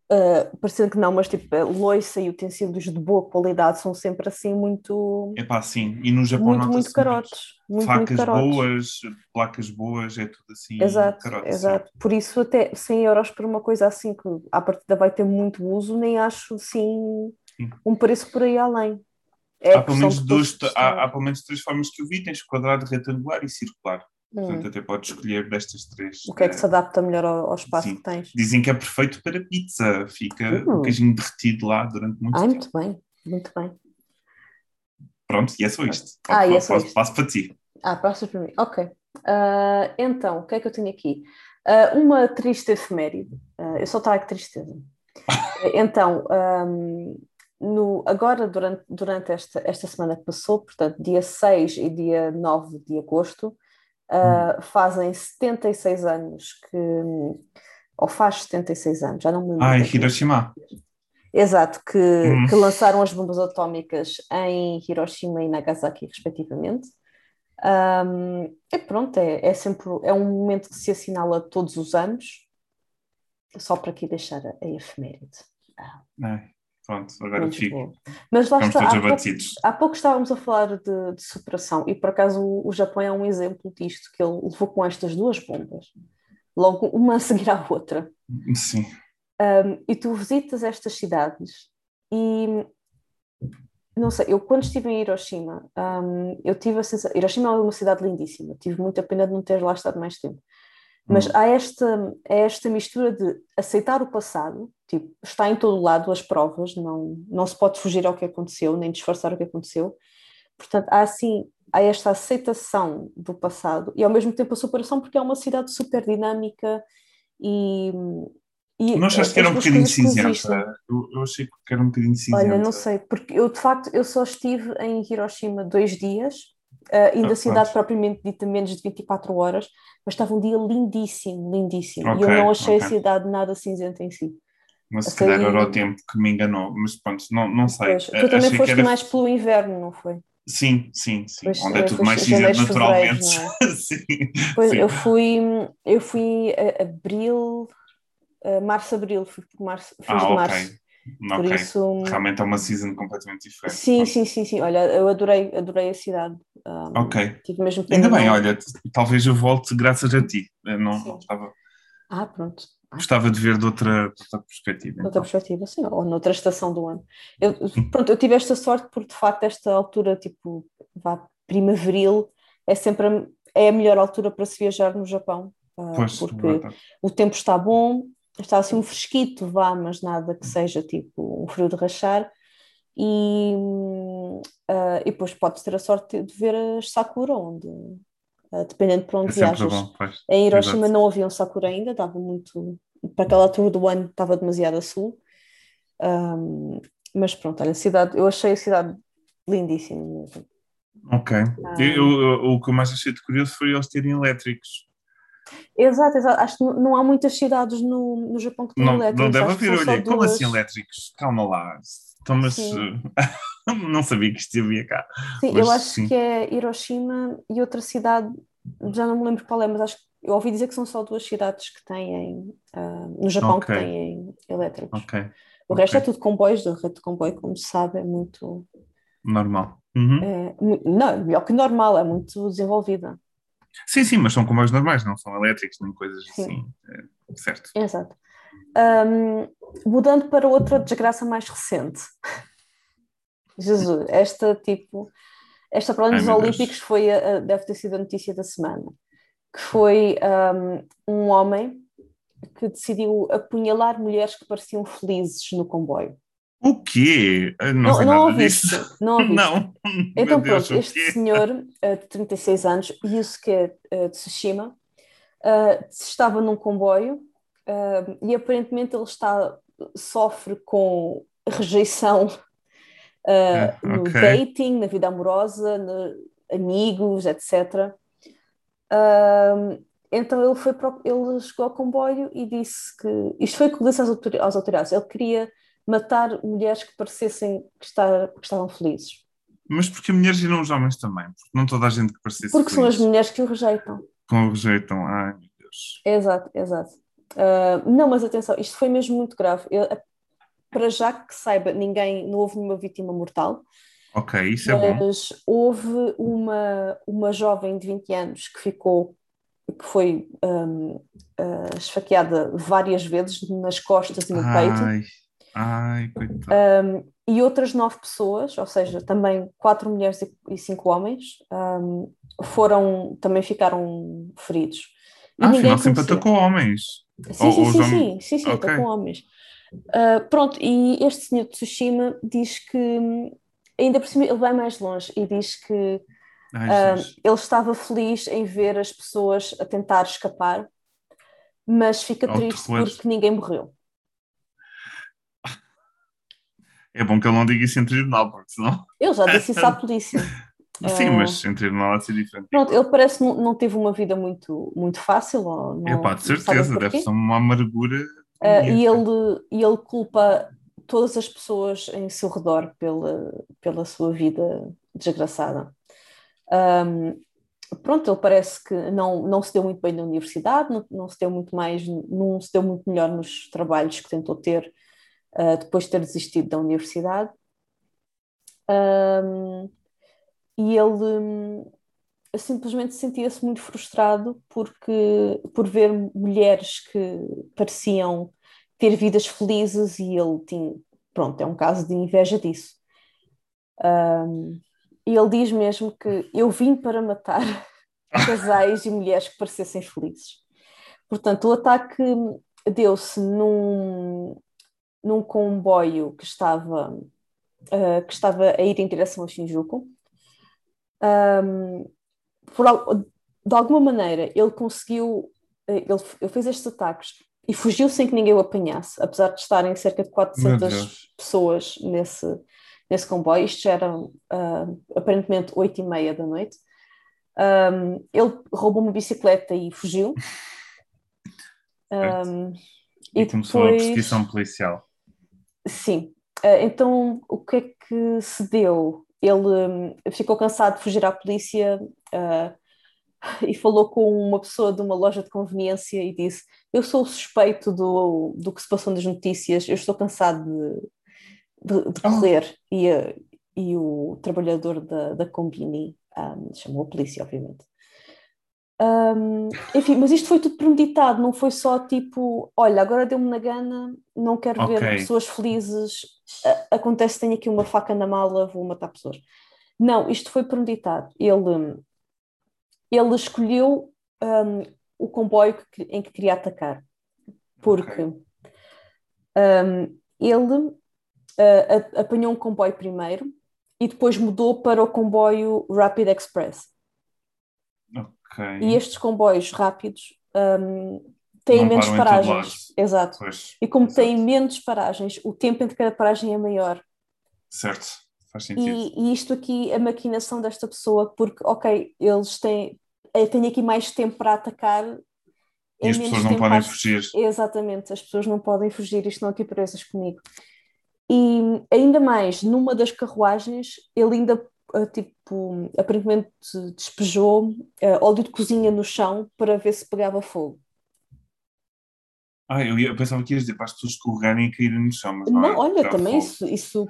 [0.10, 4.54] Uh, parecendo que não, mas tipo, loiça e utensílios de boa qualidade são sempre assim
[4.54, 5.34] muito.
[5.38, 6.00] É pá, sim.
[6.02, 7.58] E no Japão muito, muito carotes.
[7.70, 8.56] Muito, facas muito carotes.
[8.56, 8.90] boas,
[9.34, 10.82] placas boas, é tudo assim.
[10.82, 11.90] Exato, carotes, exato.
[11.90, 12.00] Sim.
[12.00, 15.66] Por isso, até 100 euros por uma coisa assim que à partida vai ter muito
[15.66, 17.70] uso, nem acho assim sim.
[17.86, 19.02] um preço por aí além.
[19.60, 22.42] É há, pelo menos dois, há, há pelo menos três formas que eu vi: tens
[22.42, 24.06] quadrado, retangular e circular.
[24.34, 24.68] Portanto, hum.
[24.68, 26.26] até podes escolher destas três.
[26.28, 27.96] O que é que se adapta melhor ao, ao espaço Sim.
[27.96, 28.32] que tens?
[28.36, 32.54] Dizem que é perfeito para pizza, fica um queijinho derretido lá durante muito Ai, tempo.
[32.54, 33.72] muito bem, muito bem.
[35.28, 36.12] Pronto, e é só isto.
[36.28, 36.94] Ah, e é só isto.
[36.94, 37.58] Passo para ti.
[37.84, 38.54] Ah, passa para mim.
[38.58, 38.84] Ok.
[38.84, 41.24] Uh, então, o que é que eu tenho aqui?
[41.68, 43.34] Uh, uma triste efeméride.
[43.60, 44.74] Uh, eu só trago tristeza.
[45.74, 46.26] então,
[46.66, 47.20] um,
[47.60, 52.80] no, agora, durante, durante esta, esta semana que passou, portanto, dia 6 e dia 9
[52.86, 53.58] de agosto,
[54.10, 56.78] Uh, fazem 76 anos que.
[57.98, 59.66] Ou faz 76 anos, já não me lembro.
[59.66, 60.54] Ah, em Hiroshima.
[61.34, 62.46] Exato, que, hum.
[62.48, 66.88] que lançaram as bombas atómicas em Hiroshima e Nagasaki, respectivamente.
[67.64, 72.48] Um, e pronto, é, é sempre é um momento que se assinala todos os anos,
[73.58, 75.40] só para aqui deixar a, a efeméride.
[75.78, 76.04] Ah.
[76.88, 77.76] Pronto, agora Muito fico.
[77.76, 77.94] Bom.
[78.32, 79.18] Mas lá está, há pouco,
[79.62, 83.12] há pouco, estávamos a falar de, de superação e por acaso o, o, Japão é
[83.12, 85.88] um exemplo disto, que ele levou com estas duas bombas,
[86.56, 88.10] logo uma a seguir à outra.
[88.56, 88.86] Sim.
[89.40, 91.70] Um, e tu visitas estas cidades
[92.12, 92.66] e
[93.98, 97.18] não sei, eu quando estive em Hiroshima, um, eu tive a sensação.
[97.18, 100.42] Hiroshima é uma cidade lindíssima, tive muita pena de não ter lá estado mais tempo.
[101.08, 101.32] Mas hum.
[101.34, 106.76] há esta, esta mistura de aceitar o passado, tipo, está em todo lado as provas,
[106.76, 109.96] não, não se pode fugir ao que aconteceu, nem disfarçar o que aconteceu.
[110.58, 115.18] Portanto, há assim, há esta aceitação do passado e ao mesmo tempo a superação, porque
[115.18, 116.84] é uma cidade super dinâmica
[117.40, 117.94] e.
[118.80, 120.76] e não achaste que era um bocadinho cinzenta?
[120.90, 122.44] Eu, eu achei que era um bocadinho cinzenta.
[122.44, 126.57] Olha, não sei, porque eu de facto eu só estive em Hiroshima dois dias
[126.92, 129.68] Uh, ainda ah, a cidade propriamente dita menos de 24 horas,
[130.06, 132.10] mas estava um dia lindíssimo, lindíssimo.
[132.14, 132.86] Okay, e eu não achei okay.
[132.86, 134.32] a cidade nada cinzenta em si.
[134.90, 137.88] Mas se calhar era o tempo que me enganou, mas pronto, não, não sei.
[137.88, 138.84] Pois, tu também foste era...
[138.84, 140.20] mais pelo inverno, não foi?
[140.48, 141.44] Sim, sim, sim.
[141.44, 143.38] Pois, Onde é, é tudo mais cinzento naturalmente.
[143.38, 143.68] É?
[143.76, 144.06] sim,
[144.56, 144.78] pois, sim.
[144.78, 145.40] Eu fui,
[145.86, 147.68] eu fui a abril,
[148.64, 150.72] março, abril, fui por março, fiz ah, de março.
[151.28, 151.56] Por okay.
[151.56, 152.04] isso...
[152.04, 153.76] Realmente é uma season completamente diferente.
[153.76, 154.62] Sim, sim, sim, sim.
[154.62, 156.36] Olha, eu adorei, adorei a cidade.
[156.66, 157.40] Um, ok.
[157.44, 158.58] Tive mesmo Ainda bem, olha,
[158.94, 160.50] talvez eu volte graças a ti.
[160.66, 161.52] Eu não, não estava.
[162.10, 162.64] Ah, pronto.
[162.94, 164.94] Gostava de ver de outra, de outra perspectiva.
[164.94, 165.22] De outra então.
[165.22, 167.04] perspectiva, sim, ou noutra estação do ano.
[167.40, 167.54] Eu,
[167.92, 172.30] pronto, eu tive esta sorte porque, de facto, esta altura, tipo, vá, primaveril,
[172.66, 175.54] é sempre a, é a melhor altura para se viajar no Japão.
[175.78, 176.76] Uh, pois, porque verdade.
[177.02, 178.04] o tempo está bom,
[178.42, 182.32] está assim um fresquito, vá, mas nada que seja tipo um frio de rachar.
[182.96, 189.02] E, uh, e depois podes ter a sorte de ver as Sakura, onde, uh, dependendo
[189.02, 189.72] de para onde é viajas.
[189.72, 189.94] Bom,
[190.30, 190.94] em Hiroshima Exato.
[190.94, 192.78] não havia um Sakura ainda, estava muito.
[193.16, 195.20] Para aquela altura do ano estava demasiado a sul.
[196.02, 196.82] Um,
[197.14, 198.96] mas pronto, olha, a cidade, eu achei a cidade
[199.48, 200.46] lindíssima mesmo.
[201.12, 201.38] Ok.
[201.38, 204.87] Um, eu, eu, o que eu mais achei de curioso foi eles terem elétricos.
[205.78, 206.42] Exato, exato.
[206.42, 209.24] Acho que não há muitas cidades no, no Japão que têm não, elétricos.
[209.24, 211.14] Não deve haver, olha, como assim elétricos?
[211.18, 211.80] Calma lá.
[212.22, 212.58] Então, mas
[213.90, 215.06] não sabia que isto havia cá.
[215.40, 216.08] Sim, mas, eu acho sim.
[216.08, 218.30] que é Hiroshima e outra cidade,
[218.94, 221.04] já não me lembro qual é, mas acho que eu ouvi dizer que são só
[221.04, 223.76] duas cidades que têm, uh, no Japão, okay.
[223.76, 225.04] que têm elétricos.
[225.04, 225.22] Okay.
[225.70, 225.84] O okay.
[225.84, 228.66] resto é tudo comboios, a rede de comboio, como se sabe, é muito.
[229.24, 229.80] Normal.
[229.96, 230.24] Uhum.
[230.24, 233.20] É, não, melhor que normal, é muito desenvolvida.
[233.86, 236.42] Sim, sim, mas são comboios normais, não são elétricos nem coisas sim.
[236.44, 236.74] assim.
[236.90, 237.70] É, certo.
[237.76, 238.16] Exato.
[238.78, 239.48] Um,
[239.86, 242.02] mudando para outra desgraça mais recente.
[243.60, 245.12] Jesus, esta tipo.
[245.72, 248.86] Esta prova dos Olímpicos foi a, deve ter sido a notícia da semana.
[249.54, 250.16] Que foi
[251.08, 251.82] um, um homem
[252.56, 256.16] que decidiu apunhalar mulheres que pareciam felizes no comboio.
[256.60, 257.56] O quê?
[257.62, 258.76] Não, não, não ouviste?
[259.00, 259.36] Não ouviste?
[259.36, 259.74] Não.
[260.16, 263.52] Então Deus, pronto, este senhor uh, de 36 anos, Yusuke
[263.94, 264.76] uh, Tsushima,
[265.46, 267.22] uh, estava num comboio
[268.22, 269.58] e aparentemente ele está,
[269.94, 274.14] sofre com rejeição uh, no okay.
[274.22, 276.16] dating, na vida amorosa, no,
[276.50, 277.94] amigos, etc.
[280.10, 283.84] Então ele foi para, ele chegou ao comboio e disse que isto foi o que
[283.84, 284.94] disse às autoridades.
[284.94, 285.52] Ele queria
[285.88, 289.26] matar mulheres que parecessem que, estar, que estavam felizes.
[289.70, 291.26] Mas porque mulheres e não os homens também?
[291.26, 292.76] Porque não toda a gente que parecesse Porque feliz.
[292.76, 294.02] são as mulheres que o rejeitam.
[294.28, 296.02] Que o rejeitam, ai meu Deus.
[296.06, 296.92] Exato, exato.
[297.34, 299.66] Uh, não, mas atenção, isto foi mesmo muito grave.
[299.70, 299.88] Eu,
[300.70, 303.64] para já que saiba, ninguém, não houve nenhuma vítima mortal.
[304.14, 305.06] Ok, isso é bom.
[305.06, 309.16] Mas houve uma, uma jovem de 20 anos que ficou,
[309.68, 311.04] que foi um, uh,
[311.38, 315.08] ah, esfaqueada várias vezes nas costas e no ai, peito.
[315.60, 316.86] Ai, coitado.
[316.86, 323.18] Um, e outras nove pessoas, ou seja, também quatro mulheres e cinco homens, um, foram,
[323.20, 324.82] também ficaram feridos.
[325.40, 327.06] E ah, afinal sempre atacou homens.
[327.32, 328.70] Sim, sim, sim, sim, sim, sim, okay.
[328.70, 329.24] atacou homens.
[329.74, 333.00] Uh, pronto, e este senhor de Tsushima diz que,
[333.78, 336.00] ainda por cima, ele vai mais longe e diz que
[336.54, 340.68] Ai, uh, ele estava feliz em ver as pessoas a tentar escapar,
[341.66, 343.74] mas fica triste porque ninguém morreu.
[346.98, 348.86] É bom que ele não diga isso em tribunal, porque senão.
[349.00, 350.20] Ele já disse isso à polícia.
[350.90, 352.48] Sim, mas em tribunal de ser diferente.
[352.52, 355.44] Pronto, ele parece que não, não teve uma vida muito, muito fácil.
[355.44, 357.98] Ou não, é pá, de certeza, deve ser uma amargura
[358.42, 360.50] Uh, e, ele, e ele culpa
[360.86, 365.74] todas as pessoas em seu redor pela, pela sua vida desgraçada.
[366.52, 367.20] Um,
[367.82, 371.20] pronto, ele parece que não, não se deu muito bem na universidade, não, não se
[371.20, 374.72] deu muito mais, não se deu muito melhor nos trabalhos que tentou ter
[375.38, 377.32] uh, depois de ter desistido da universidade.
[378.70, 379.70] Um,
[380.58, 381.66] e ele
[382.38, 387.20] simplesmente sentia-se muito frustrado porque por ver mulheres que
[387.56, 388.34] pareciam
[388.78, 390.76] ter vidas felizes e ele tinha,
[391.14, 392.76] pronto, é um caso de inveja disso.
[393.84, 394.60] Um,
[395.06, 397.42] e ele diz mesmo que eu vim para matar
[398.12, 400.44] casais e mulheres que parecessem felizes.
[401.08, 402.04] Portanto, o ataque
[402.70, 404.36] deu-se num,
[405.08, 409.88] num comboio que estava, uh, que estava a ir em direção a Shinjuku.
[411.02, 411.90] Um,
[412.54, 412.66] por,
[413.46, 415.32] de alguma maneira ele conseguiu,
[415.68, 417.14] eh, ele, ele fez estes ataques
[417.48, 422.26] e fugiu sem que ninguém o apanhasse, apesar de estarem cerca de 400 pessoas nesse,
[422.90, 423.46] nesse comboio.
[423.46, 426.58] Isto já era uh, aparentemente 8 e meia da noite.
[427.38, 430.14] Um, ele roubou uma bicicleta e fugiu.
[431.90, 432.52] Um,
[433.16, 433.82] e, e começou depois...
[433.82, 434.87] a perseguição policial.
[435.68, 436.14] Sim.
[436.44, 439.06] Uh, então, o que é que se deu?
[439.22, 441.80] Ele um, ficou cansado de fugir à polícia,
[442.14, 442.68] uh,
[443.48, 447.06] e falou com uma pessoa de uma loja de conveniência e disse: Eu sou o
[447.06, 450.44] suspeito do, do que se passou nas notícias, eu estou cansado
[451.64, 452.56] de, de, de correr.
[452.72, 452.76] Oh.
[452.76, 452.88] E,
[453.56, 457.66] e o trabalhador da, da Combini um, chamou a polícia, obviamente.
[458.80, 463.40] Um, enfim, mas isto foi tudo premeditado, não foi só tipo: Olha, agora deu-me na
[463.40, 464.78] gana, não quero okay.
[464.78, 466.02] ver pessoas felizes,
[466.70, 469.20] acontece, tenho aqui uma faca na mala, vou matar pessoas.
[469.80, 471.12] Não, isto foi premeditado.
[471.20, 471.76] Ele
[472.92, 473.92] ele escolheu
[474.24, 474.64] um,
[474.98, 476.84] o comboio que, em que queria atacar,
[477.62, 478.24] porque okay.
[479.36, 480.68] um, ele
[481.38, 483.26] uh, apanhou um comboio primeiro
[483.80, 486.68] e depois mudou para o comboio Rapid Express.
[488.32, 488.60] Okay.
[488.62, 491.02] E estes comboios rápidos um,
[491.44, 492.74] têm Não menos paragens.
[492.76, 493.18] Exato.
[493.20, 494.02] Pois, e como exato.
[494.02, 496.84] têm menos paragens, o tempo entre cada paragem é maior.
[497.50, 497.88] Certo.
[498.32, 498.68] Faz sentido.
[498.68, 502.80] E, e, isto aqui, a maquinação desta pessoa, porque, ok, eles têm,
[503.14, 504.86] eu tenho aqui mais tempo para atacar.
[505.82, 507.10] E as pessoas não podem fugir.
[507.16, 510.20] Exatamente, as pessoas não podem fugir e estão aqui presas comigo.
[511.10, 514.46] E ainda mais, numa das carruagens, ele ainda
[514.92, 516.30] tipo, aparentemente
[516.76, 520.60] despejou uh, óleo de cozinha no chão para ver se pegava fogo.
[522.50, 524.92] Ah, eu, ia, eu pensava que ias dizer para as pessoas escorregarem e caírem no
[524.92, 526.88] chão, mas não, não é, olha, também isso, isso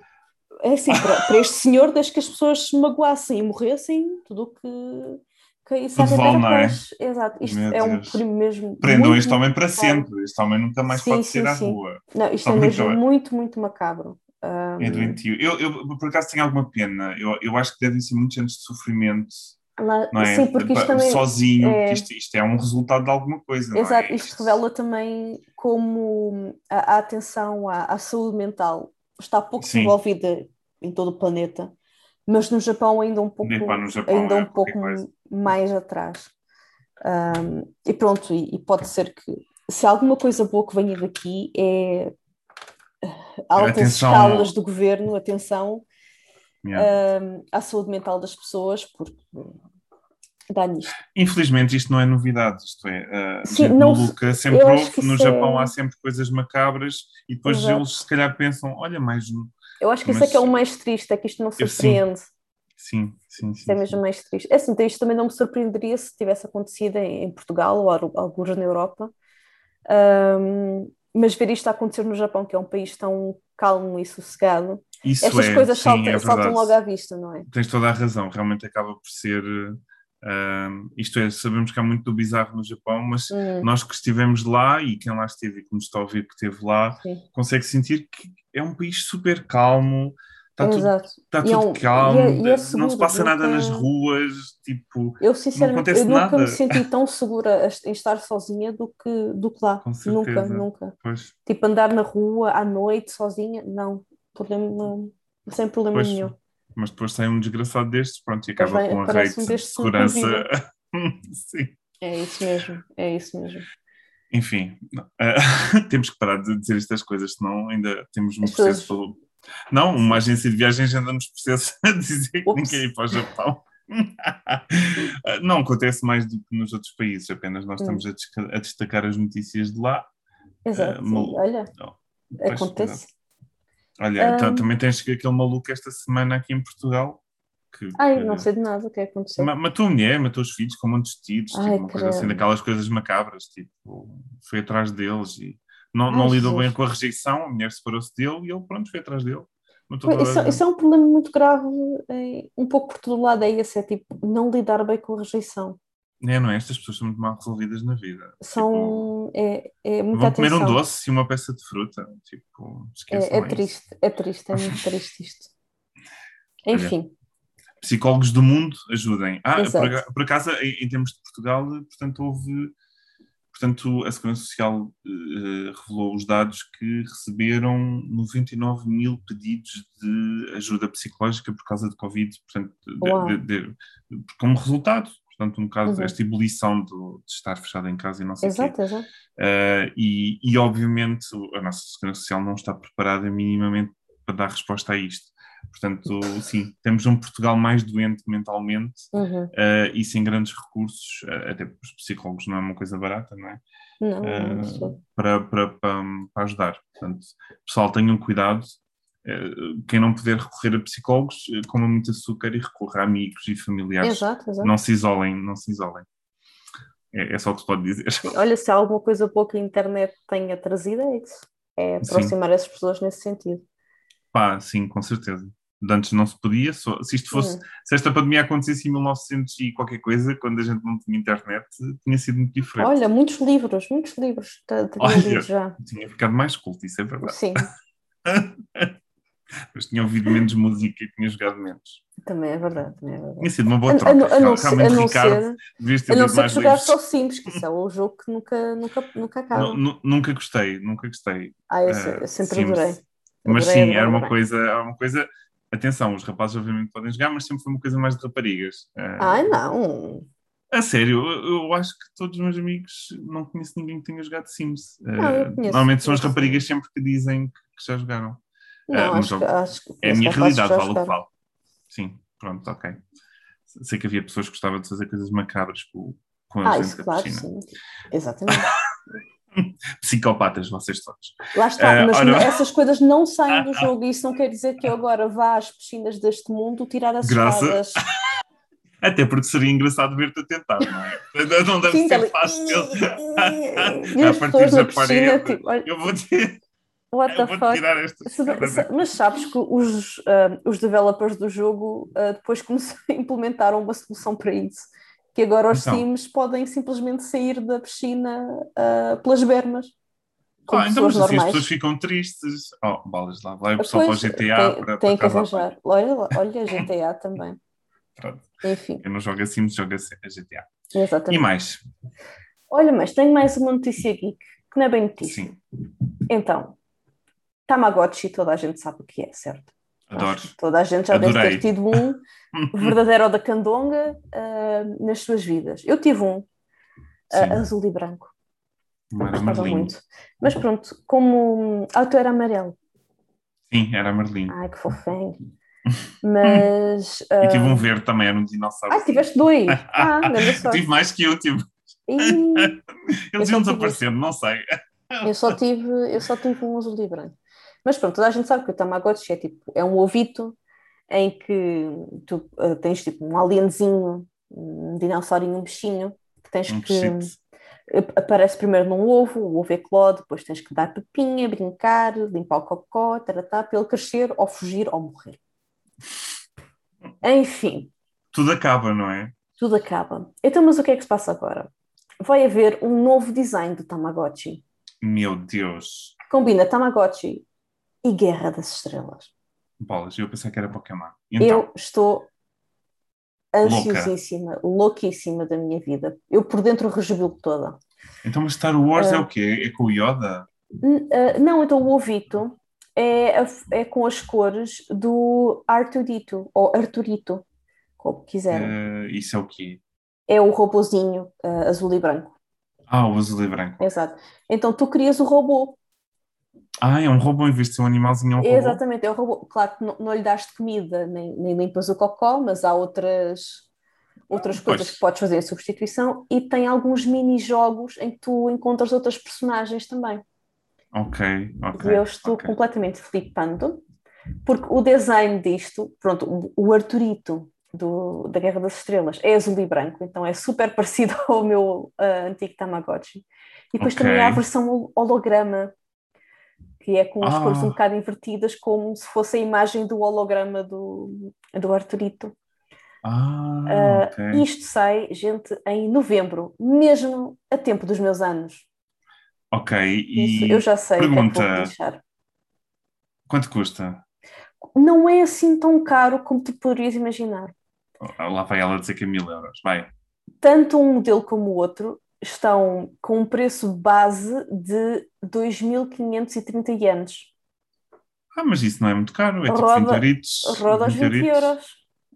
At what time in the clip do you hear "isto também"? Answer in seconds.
20.74-21.12, 64.86-65.18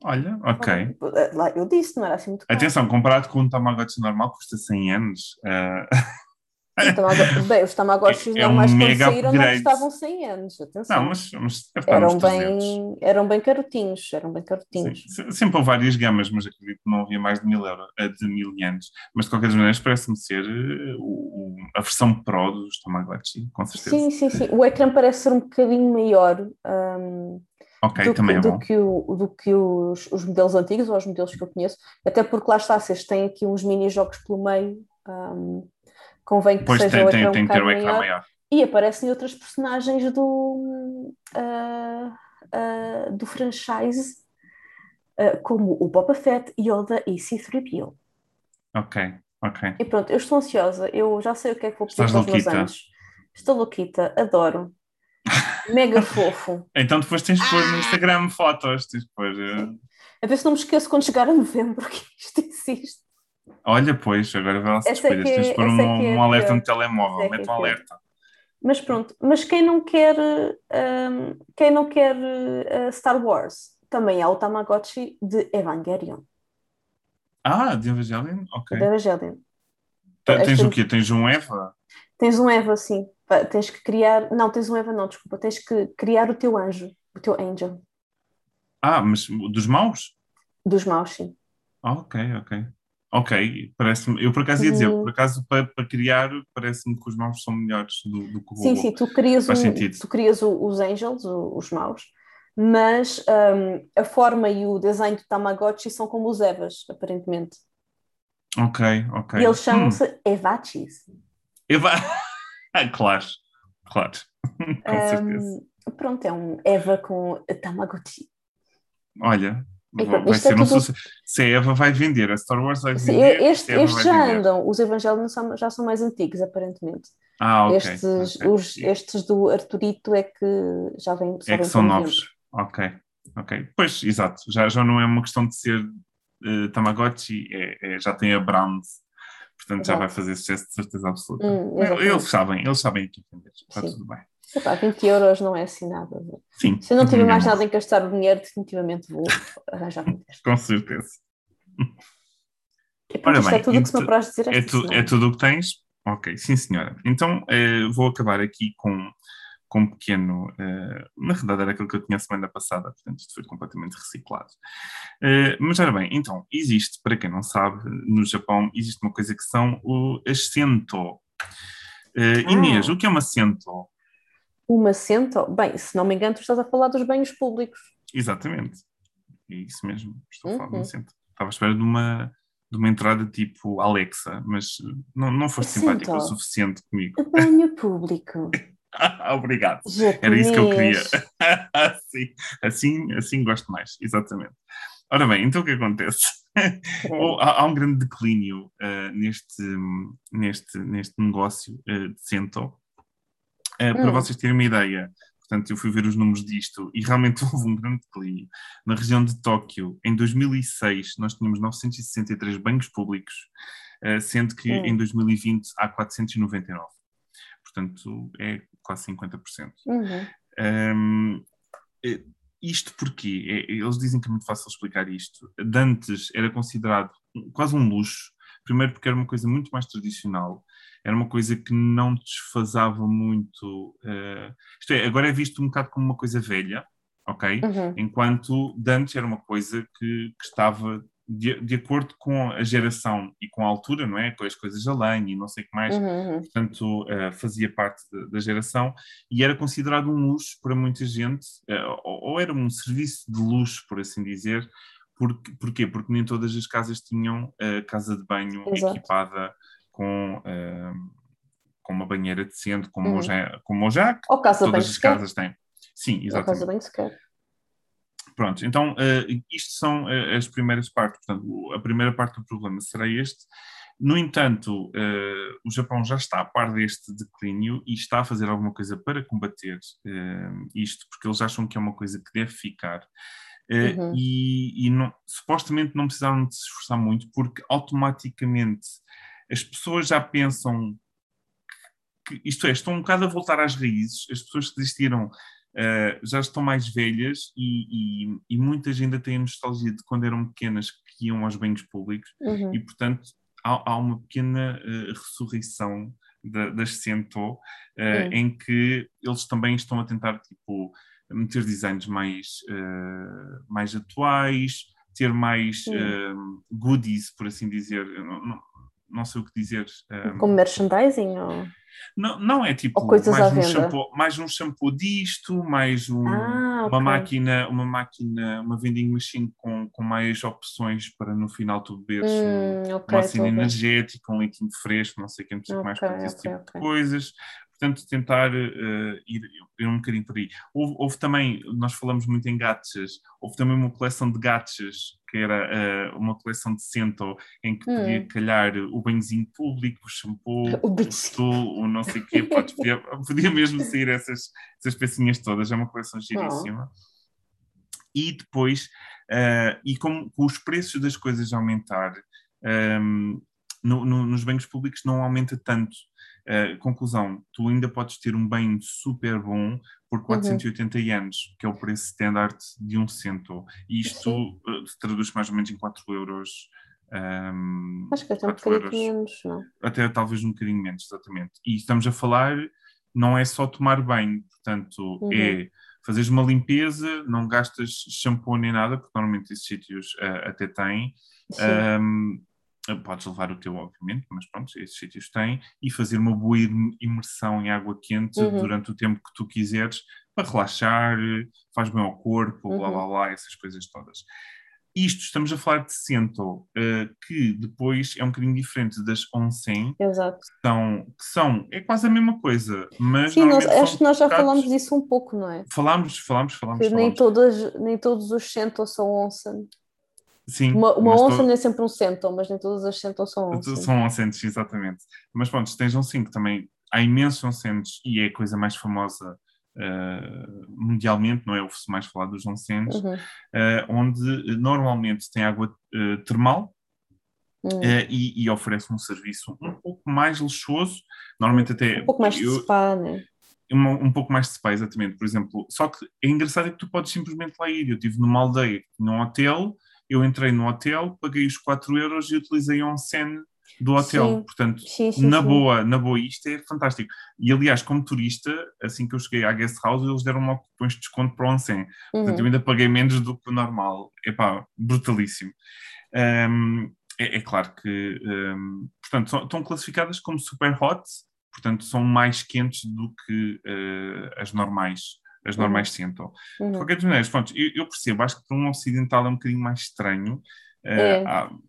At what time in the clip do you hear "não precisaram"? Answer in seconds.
285.95-286.45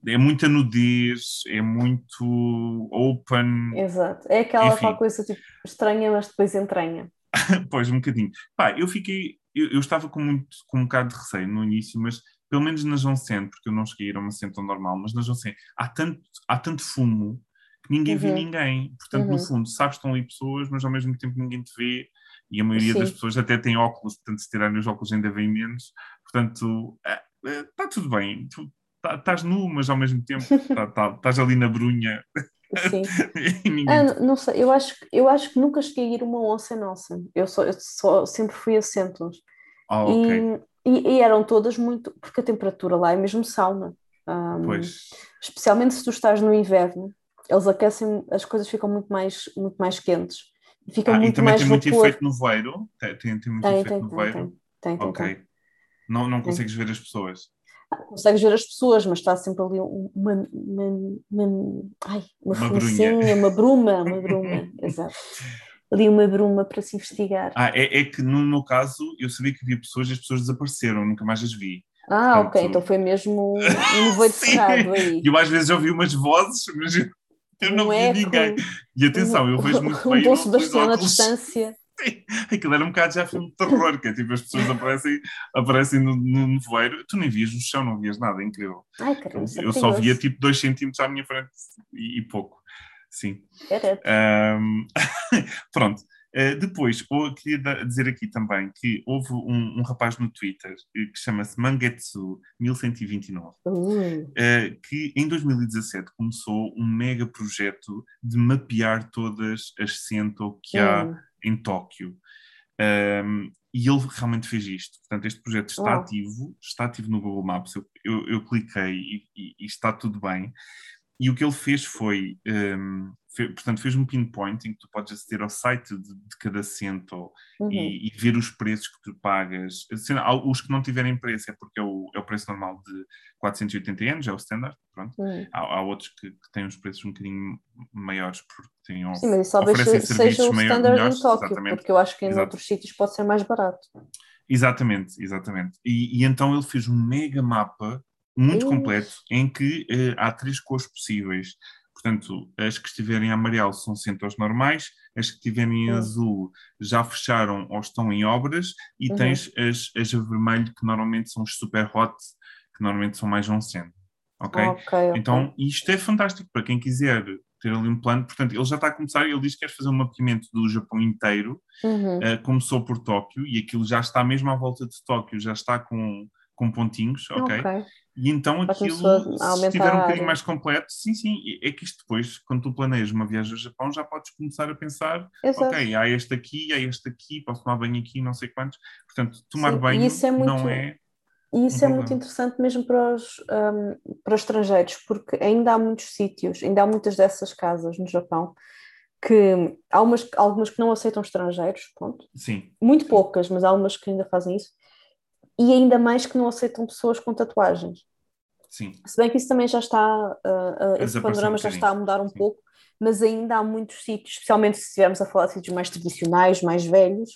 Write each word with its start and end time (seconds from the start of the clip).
é 0.06 0.16
muita 0.16 0.48
nudez, 0.48 1.42
é 1.48 1.60
muito 1.60 2.88
open. 2.90 3.72
Exato, 3.76 4.26
é 4.30 4.40
aquela 4.40 4.96
coisa 4.96 5.22
tipo 5.22 5.40
estranha, 5.66 6.10
mas 6.10 6.28
depois 6.28 6.54
entranha. 6.54 7.10
pois, 7.70 7.90
um 7.90 7.96
bocadinho. 7.96 8.30
Pá, 8.56 8.72
eu 8.78 8.86
fiquei, 8.86 9.36
eu, 9.54 9.70
eu, 9.72 9.80
estava 9.80 10.08
com, 10.08 10.20
muito, 10.20 10.48
com 10.66 10.80
um 10.80 10.84
bocado 10.84 11.08
de 11.08 11.14
receio 11.14 11.48
no 11.48 11.64
início, 11.64 12.00
mas 12.00 12.20
pelo 12.50 12.62
menos 12.62 12.84
na 12.84 12.96
Joncen, 12.96 13.48
porque 13.48 13.68
eu 13.68 13.72
não 13.72 13.86
cheguei 13.86 14.08
a 14.08 14.10
ir 14.10 14.16
a 14.16 14.20
uma 14.20 14.30
centro 14.30 14.62
normal, 14.62 14.98
mas 14.98 15.14
na 15.14 15.22
Joncen 15.22 15.54
há 15.76 15.88
tanto, 15.88 16.20
há 16.46 16.58
tanto 16.58 16.82
fumo 16.82 17.40
que 17.84 17.92
ninguém 17.92 18.14
uhum. 18.14 18.20
vê 18.20 18.32
ninguém. 18.32 18.94
Portanto, 18.98 19.26
uhum. 19.26 19.32
no 19.32 19.38
fundo, 19.38 19.68
sabes 19.68 19.96
que 19.96 20.00
estão 20.00 20.12
ali 20.12 20.26
pessoas, 20.26 20.68
mas 20.68 20.84
ao 20.84 20.90
mesmo 20.90 21.16
tempo 21.16 21.38
ninguém 21.38 21.62
te 21.62 21.72
vê. 21.76 22.06
E 22.52 22.60
a 22.60 22.64
maioria 22.64 22.92
Sim. 22.92 22.98
das 23.00 23.10
pessoas 23.10 23.36
até 23.38 23.56
tem 23.56 23.76
óculos, 23.76 24.16
portanto, 24.16 24.40
se 24.40 24.50
tirarem 24.50 24.78
os 24.78 24.86
óculos 24.86 25.12
ainda 25.12 25.30
vem 25.30 25.50
menos. 25.50 25.92
Portanto, 26.22 26.98
está 27.44 27.88
tudo 27.88 28.10
bem. 28.10 28.46
Tu, 28.48 28.70
Tá, 29.02 29.16
estás 29.16 29.42
nu, 29.42 29.68
mas 29.68 29.90
ao 29.90 29.96
mesmo 29.96 30.22
tempo 30.24 30.44
tá, 30.74 30.86
tá, 30.86 31.14
estás 31.16 31.38
ali 31.40 31.56
na 31.56 31.68
brunha. 31.68 32.24
Sim. 32.88 33.02
ah, 33.88 34.20
não 34.20 34.36
sei, 34.36 34.62
eu 34.62 34.70
acho, 34.70 34.94
eu 35.12 35.28
acho 35.28 35.52
que 35.52 35.58
nunca 35.58 35.82
cheguei 35.82 36.04
a 36.04 36.14
ir 36.14 36.22
uma 36.22 36.40
onça 36.40 36.76
nossa. 36.76 37.20
Eu, 37.34 37.46
só, 37.46 37.64
eu 37.64 37.74
só, 37.76 38.24
sempre 38.24 38.54
fui 38.54 38.76
a 38.76 38.82
centros. 38.82 39.42
Ah, 39.90 40.04
okay. 40.04 40.60
e, 40.86 41.16
e, 41.16 41.20
eram 41.20 41.42
todas 41.42 41.76
muito. 41.76 42.14
Porque 42.20 42.40
a 42.40 42.44
temperatura 42.44 42.96
lá 42.96 43.12
é 43.12 43.16
mesmo 43.16 43.44
sauna. 43.44 43.92
Um, 44.26 44.62
pois. 44.64 45.08
Especialmente 45.42 45.94
se 45.94 46.04
tu 46.04 46.10
estás 46.10 46.40
no 46.40 46.54
inverno, 46.54 47.12
eles 47.50 47.66
aquecem, 47.66 48.24
as 48.30 48.44
coisas 48.44 48.68
ficam 48.68 48.88
muito 48.88 49.08
mais, 49.08 49.50
muito 49.56 49.76
mais 49.76 49.98
quentes. 49.98 50.51
Ficam 50.90 51.14
ah, 51.14 51.18
muito 51.18 51.32
e 51.32 51.36
também 51.36 51.50
mais 51.52 51.60
tem 51.60 51.68
muito 51.68 51.88
efeito 51.88 52.24
no 52.24 52.32
voeiro? 52.32 52.88
Tem, 52.98 53.16
tem, 53.16 53.40
tem 53.40 53.52
muito 53.52 53.64
tem, 53.64 53.72
efeito 53.72 53.88
tem, 53.88 54.02
no 54.02 54.08
voeiro? 54.08 54.56
Tem, 54.80 54.98
tem, 54.98 55.08
ok. 55.08 55.42
Não, 56.08 56.28
não 56.28 56.42
consegues 56.42 56.74
ver 56.74 56.90
as 56.90 56.98
pessoas? 56.98 57.52
consegues 58.08 58.42
ver 58.42 58.52
as 58.52 58.64
pessoas, 58.64 59.06
mas 59.06 59.18
está 59.18 59.36
sempre 59.36 59.62
ali 59.64 59.78
uma, 59.80 60.48
uma, 60.52 60.84
uma, 61.30 61.82
ai, 62.06 62.22
uma, 62.42 62.54
uma 62.54 62.68
fumacinha, 62.68 63.36
uma 63.36 63.50
bruma, 63.50 64.02
uma 64.02 64.20
bruma, 64.22 64.68
exato. 64.82 65.14
Ali 65.92 66.08
uma 66.08 66.26
bruma 66.26 66.64
para 66.64 66.80
se 66.80 66.96
investigar. 66.96 67.52
Ah, 67.54 67.70
é, 67.74 68.00
é, 68.00 68.04
que 68.04 68.22
no 68.22 68.38
meu 68.38 68.64
caso 68.64 69.04
eu 69.18 69.28
sabia 69.28 69.52
que 69.52 69.60
havia 69.62 69.78
pessoas 69.78 70.08
e 70.08 70.12
as 70.12 70.18
pessoas 70.18 70.40
desapareceram, 70.40 71.04
nunca 71.04 71.24
mais 71.24 71.42
as 71.42 71.52
vi. 71.52 71.84
Ah, 72.08 72.42
Portanto... 72.42 72.46
ok, 72.46 72.62
então 72.62 72.82
foi 72.82 72.98
mesmo 72.98 73.54
um 73.54 73.60
nevoeiro 74.08 74.34
cerrado 74.34 74.92
aí. 74.92 75.20
Eu 75.22 75.36
às 75.36 75.48
vezes 75.48 75.70
ouvi 75.70 75.90
umas 75.90 76.14
vozes, 76.14 76.64
mas 76.74 76.96
eu, 76.96 77.06
eu 77.62 77.76
não 77.76 77.88
um 77.88 77.90
vi 77.90 78.24
ninguém. 78.24 78.56
E 78.96 79.06
atenção, 79.06 79.48
eu 79.48 79.58
vejo 79.58 79.82
muito 79.82 80.08
bem. 80.08 80.20
Um 80.20 80.24
bom 80.24 80.36
Sebastião 80.36 80.86
na 80.86 80.96
distância. 80.96 81.74
Aquilo 82.50 82.74
era 82.74 82.84
um 82.84 82.88
bocado 82.88 83.14
já 83.14 83.26
filme 83.26 83.50
de 83.50 83.56
terror, 83.56 84.00
que 84.00 84.08
é 84.08 84.12
tipo, 84.12 84.32
as 84.32 84.42
pessoas 84.42 84.68
aparecem, 84.68 85.20
aparecem 85.54 86.00
no, 86.00 86.16
no 86.16 86.46
nevoeiro, 86.46 87.04
tu 87.06 87.16
nem 87.16 87.28
vias 87.28 87.52
no 87.52 87.60
chão, 87.60 87.84
não 87.84 88.00
vias 88.00 88.18
nada, 88.18 88.42
é 88.42 88.46
incrível. 88.46 88.84
Ai, 89.00 89.14
caramba, 89.16 89.46
eu, 89.56 89.62
eu 89.64 89.72
só 89.72 89.90
via 89.92 90.14
tipo 90.14 90.40
2 90.40 90.58
centímetros 90.58 91.00
à 91.00 91.08
minha 91.08 91.24
frente 91.24 91.50
e, 91.92 92.18
e 92.18 92.22
pouco. 92.22 92.60
Sim. 93.10 93.42
Um, 94.60 94.86
pronto. 95.72 96.02
Uh, 96.34 96.58
depois, 96.58 97.04
oh, 97.10 97.34
queria 97.34 97.84
dizer 97.84 98.08
aqui 98.08 98.26
também 98.26 98.70
que 98.74 99.02
houve 99.06 99.32
um, 99.32 99.78
um 99.78 99.82
rapaz 99.82 100.16
no 100.18 100.30
Twitter 100.30 100.74
que 100.94 101.10
chama-se 101.14 101.56
Mangetsu1129, 101.56 103.54
uh. 103.66 103.68
uh, 103.68 104.26
que 104.88 105.12
em 105.14 105.28
2017 105.28 106.10
começou 106.16 106.72
um 106.76 106.86
mega 106.86 107.26
projeto 107.26 108.04
de 108.22 108.38
mapear 108.38 109.10
todas 109.10 109.72
as 109.78 110.06
Sento 110.06 110.58
que 110.62 110.78
há 110.78 111.04
hum 111.04 111.14
em 111.44 111.56
Tóquio. 111.56 112.16
Um, 112.80 113.52
e 113.74 113.88
ele 113.88 114.06
realmente 114.10 114.48
fez 114.48 114.66
isto. 114.66 114.98
Portanto, 115.00 115.26
este 115.26 115.40
projeto 115.40 115.70
está 115.70 115.96
ativo, 115.96 116.56
está 116.60 116.84
ativo 116.84 117.10
no 117.10 117.20
Google 117.20 117.44
Maps. 117.44 117.74
Eu, 117.74 117.86
eu, 118.04 118.28
eu 118.28 118.44
cliquei 118.44 118.92
e, 118.92 119.24
e, 119.34 119.54
e, 119.58 119.64
está 119.64 119.92
tudo 119.92 120.20
bem. 120.20 120.52
E 121.20 121.30
o 121.30 121.34
que 121.34 121.44
ele 121.44 121.52
fez 121.52 121.84
foi, 121.84 122.36
um, 122.46 123.12
portanto, 123.54 123.80
fez 123.80 123.94
um 123.94 124.04
pinpoint 124.04 124.66
em 124.66 124.72
que 124.72 124.78
tu 124.78 124.88
podes 124.90 125.12
aceder 125.12 125.42
ao 125.42 125.48
site 125.48 125.96
de, 125.96 126.14
de 126.14 126.36
cada 126.40 126.62
centro 126.62 127.30
uhum. 127.60 127.70
e, 127.70 128.08
e, 128.08 128.10
ver 128.18 128.36
os 128.36 128.50
preços 128.50 128.88
que 128.88 129.02
tu 129.02 129.14
pagas. 129.20 129.86
Os 130.44 130.60
que 130.60 130.70
não 130.70 130.82
tiverem 130.82 131.16
preço 131.16 131.50
é 131.50 131.54
porque 131.58 131.80
é 131.80 131.82
o, 131.82 132.10
é 132.14 132.18
o 132.18 132.24
preço 132.24 132.50
normal 132.50 132.82
de 132.84 133.04
480 133.38 134.04
anos, 134.04 134.26
é 134.26 134.32
o 134.32 134.36
standard, 134.36 134.76
pronto. 134.92 135.14
Uhum. 135.18 135.46
Há, 135.52 135.60
há, 135.60 135.82
outros 135.82 136.08
que, 136.08 136.30
que, 136.30 136.52
têm 136.52 136.66
os 136.66 136.76
preços 136.76 137.04
um 137.04 137.12
bocadinho 137.12 137.58
maiores 137.92 138.40
porque 138.40 138.70
têm, 138.84 139.14
Sim, 139.14 139.30
mas 139.30 139.50
talvez 139.50 139.78
seja 139.78 140.50
o 140.50 140.60
standard 140.60 140.94
melhores, 140.94 141.18
em 141.18 141.22
Tóquio, 141.22 141.46
exatamente. 141.46 141.76
porque 141.76 141.92
eu 141.92 141.98
acho 141.98 142.18
que 142.18 142.24
em 142.24 142.28
Exato. 142.28 142.46
outros 142.46 142.66
sítios 142.66 142.92
pode 142.96 143.14
ser 143.14 143.22
mais 143.22 143.42
barato. 143.42 143.86
Exatamente, 144.48 145.22
exatamente. 145.22 145.78
E, 145.84 146.20
e 146.20 146.24
então 146.24 146.52
ele 146.52 146.62
fez 146.62 146.88
um 146.88 146.94
mega 146.94 147.42
mapa 147.42 148.04
muito 148.36 148.66
completo 148.66 149.14
em 149.30 149.48
que 149.48 149.86
uh, 149.90 150.14
há 150.16 150.32
três 150.32 150.60
cores 150.60 150.86
possíveis. 150.86 151.54
Portanto, 151.94 152.50
as 152.58 152.78
que 152.78 152.88
estiverem 152.88 153.28
em 153.28 153.32
amarelo 153.32 153.72
são 153.72 153.94
centros 153.94 154.36
normais, 154.38 154.90
as 155.16 155.30
que 155.30 155.36
estiverem 155.36 155.86
em 155.86 155.90
uhum. 155.90 155.96
azul 155.98 156.52
já 156.80 157.04
fecharam 157.04 157.66
ou 157.70 157.80
estão 157.80 158.12
em 158.12 158.24
obras, 158.24 158.74
e 158.98 159.10
uhum. 159.10 159.16
tens 159.16 159.50
as, 159.56 159.90
as 159.96 160.14
a 160.14 160.18
vermelho, 160.18 160.72
que 160.74 160.86
normalmente 160.86 161.30
são 161.30 161.42
os 161.42 161.56
super 161.56 161.90
hot, 161.94 162.14
que 162.76 162.82
normalmente 162.82 163.16
são 163.18 163.28
mais 163.28 163.48
um 163.48 163.60
centro. 163.60 163.92
Okay? 164.42 164.66
okay? 164.66 165.12
Então, 165.14 165.54
isto 165.56 165.90
é 165.90 165.96
fantástico 165.96 166.48
para 166.52 166.64
quem 166.64 166.80
quiser 166.80 167.24
ter 167.60 167.72
ali 167.72 167.88
um 167.88 168.00
plano. 168.00 168.26
Portanto, 168.26 168.54
ele 168.54 168.64
já 168.64 168.74
está 168.74 168.88
a 168.88 168.92
começar, 168.92 169.24
ele 169.24 169.40
diz 169.40 169.54
que 169.54 169.60
quer 169.60 169.72
fazer 169.72 169.88
um 169.88 169.94
mapeamento 169.94 170.48
do 170.52 170.68
Japão 170.68 171.00
inteiro. 171.00 171.62
Uhum. 171.84 172.18
Uh, 172.18 172.42
começou 172.42 172.84
por 172.84 172.98
Tóquio 172.98 173.46
e 173.46 173.58
aquilo 173.58 173.84
já 173.84 174.00
está 174.00 174.24
mesmo 174.24 174.50
à 174.50 174.56
volta 174.56 174.84
de 174.84 174.96
Tóquio, 175.06 175.38
já 175.38 175.52
está 175.52 175.78
com, 175.78 176.26
com 176.54 176.70
pontinhos, 176.70 177.30
ok? 177.30 177.60
okay. 177.60 177.84
E 178.16 178.30
então 178.30 178.62
aquilo, 178.62 178.96
se 179.38 179.66
estiver 179.66 179.94
um 179.94 180.00
bocadinho 180.00 180.26
mais 180.26 180.42
completo, 180.42 180.86
sim, 180.90 181.14
sim, 181.14 181.38
é 181.62 181.72
que 181.72 181.84
isto 181.84 182.02
depois, 182.02 182.38
quando 182.38 182.62
tu 182.62 182.74
planeias 182.74 183.10
uma 183.10 183.26
viagem 183.26 183.52
ao 183.52 183.58
Japão, 183.58 183.92
já 183.92 184.04
podes 184.04 184.30
começar 184.36 184.70
a 184.70 184.74
pensar, 184.74 185.28
Exato. 185.42 185.74
ok, 185.74 185.94
há 185.94 186.08
este 186.08 186.34
aqui, 186.34 186.72
há 186.72 186.78
este 186.78 187.08
aqui, 187.08 187.40
posso 187.40 187.64
tomar 187.64 187.76
banho 187.76 187.98
aqui, 187.98 188.20
não 188.20 188.34
sei 188.34 188.48
quantos. 188.48 188.78
Portanto, 189.06 189.38
tomar 189.50 189.72
sim, 189.72 189.78
banho 189.78 190.02
é 190.04 190.30
muito, 190.30 190.46
não 190.46 190.68
é... 190.68 190.96
E 191.54 191.66
isso 191.66 191.84
é 191.84 191.88
muito 191.88 192.12
interessante 192.14 192.60
mesmo 192.60 192.82
para 192.84 193.14
os, 193.14 193.38
um, 193.50 194.16
para 194.24 194.34
os 194.34 194.40
estrangeiros, 194.40 194.96
porque 195.06 195.36
ainda 195.36 195.74
há 195.74 195.78
muitos 195.78 196.06
sítios, 196.06 196.62
ainda 196.62 196.82
há 196.82 196.86
muitas 196.86 197.14
dessas 197.14 197.52
casas 197.52 197.98
no 197.98 198.06
Japão, 198.06 198.54
que 199.20 199.76
há 199.90 200.00
umas, 200.00 200.26
algumas 200.36 200.70
que 200.70 200.78
não 200.78 200.90
aceitam 200.90 201.22
estrangeiros, 201.22 201.92
ponto. 201.94 202.26
Sim. 202.34 202.72
Muito 202.80 203.06
poucas, 203.06 203.50
mas 203.50 203.64
há 203.64 203.72
umas 203.72 203.98
que 203.98 204.10
ainda 204.10 204.24
fazem 204.24 204.56
isso 204.56 204.70
e 205.62 205.72
ainda 205.72 205.96
mais 205.96 206.26
que 206.26 206.36
não 206.36 206.48
aceitam 206.48 206.84
pessoas 206.84 207.20
com 207.20 207.32
tatuagens. 207.32 208.00
Sim. 208.68 208.94
Se 209.06 209.16
bem 209.16 209.30
que 209.30 209.36
isso 209.36 209.46
também 209.46 209.68
já 209.68 209.78
está, 209.78 210.06
uh, 210.06 210.94
uh, 210.94 211.02
esse 211.02 211.20
panorama 211.20 211.56
já 211.56 211.68
está 211.68 211.90
a 211.90 211.94
mudar 211.94 212.20
um 212.20 212.28
Sim. 212.28 212.34
pouco, 212.36 212.58
mas 212.98 213.22
ainda 213.22 213.58
há 213.58 213.62
muitos 213.62 214.02
sítios, 214.02 214.32
especialmente 214.32 214.78
se 214.78 214.88
estivermos 214.88 215.20
a 215.20 215.26
falar 215.26 215.46
de 215.46 215.52
sítios 215.52 215.72
mais 215.72 215.88
tradicionais, 215.88 216.62
mais 216.62 216.84
velhos, 216.84 217.30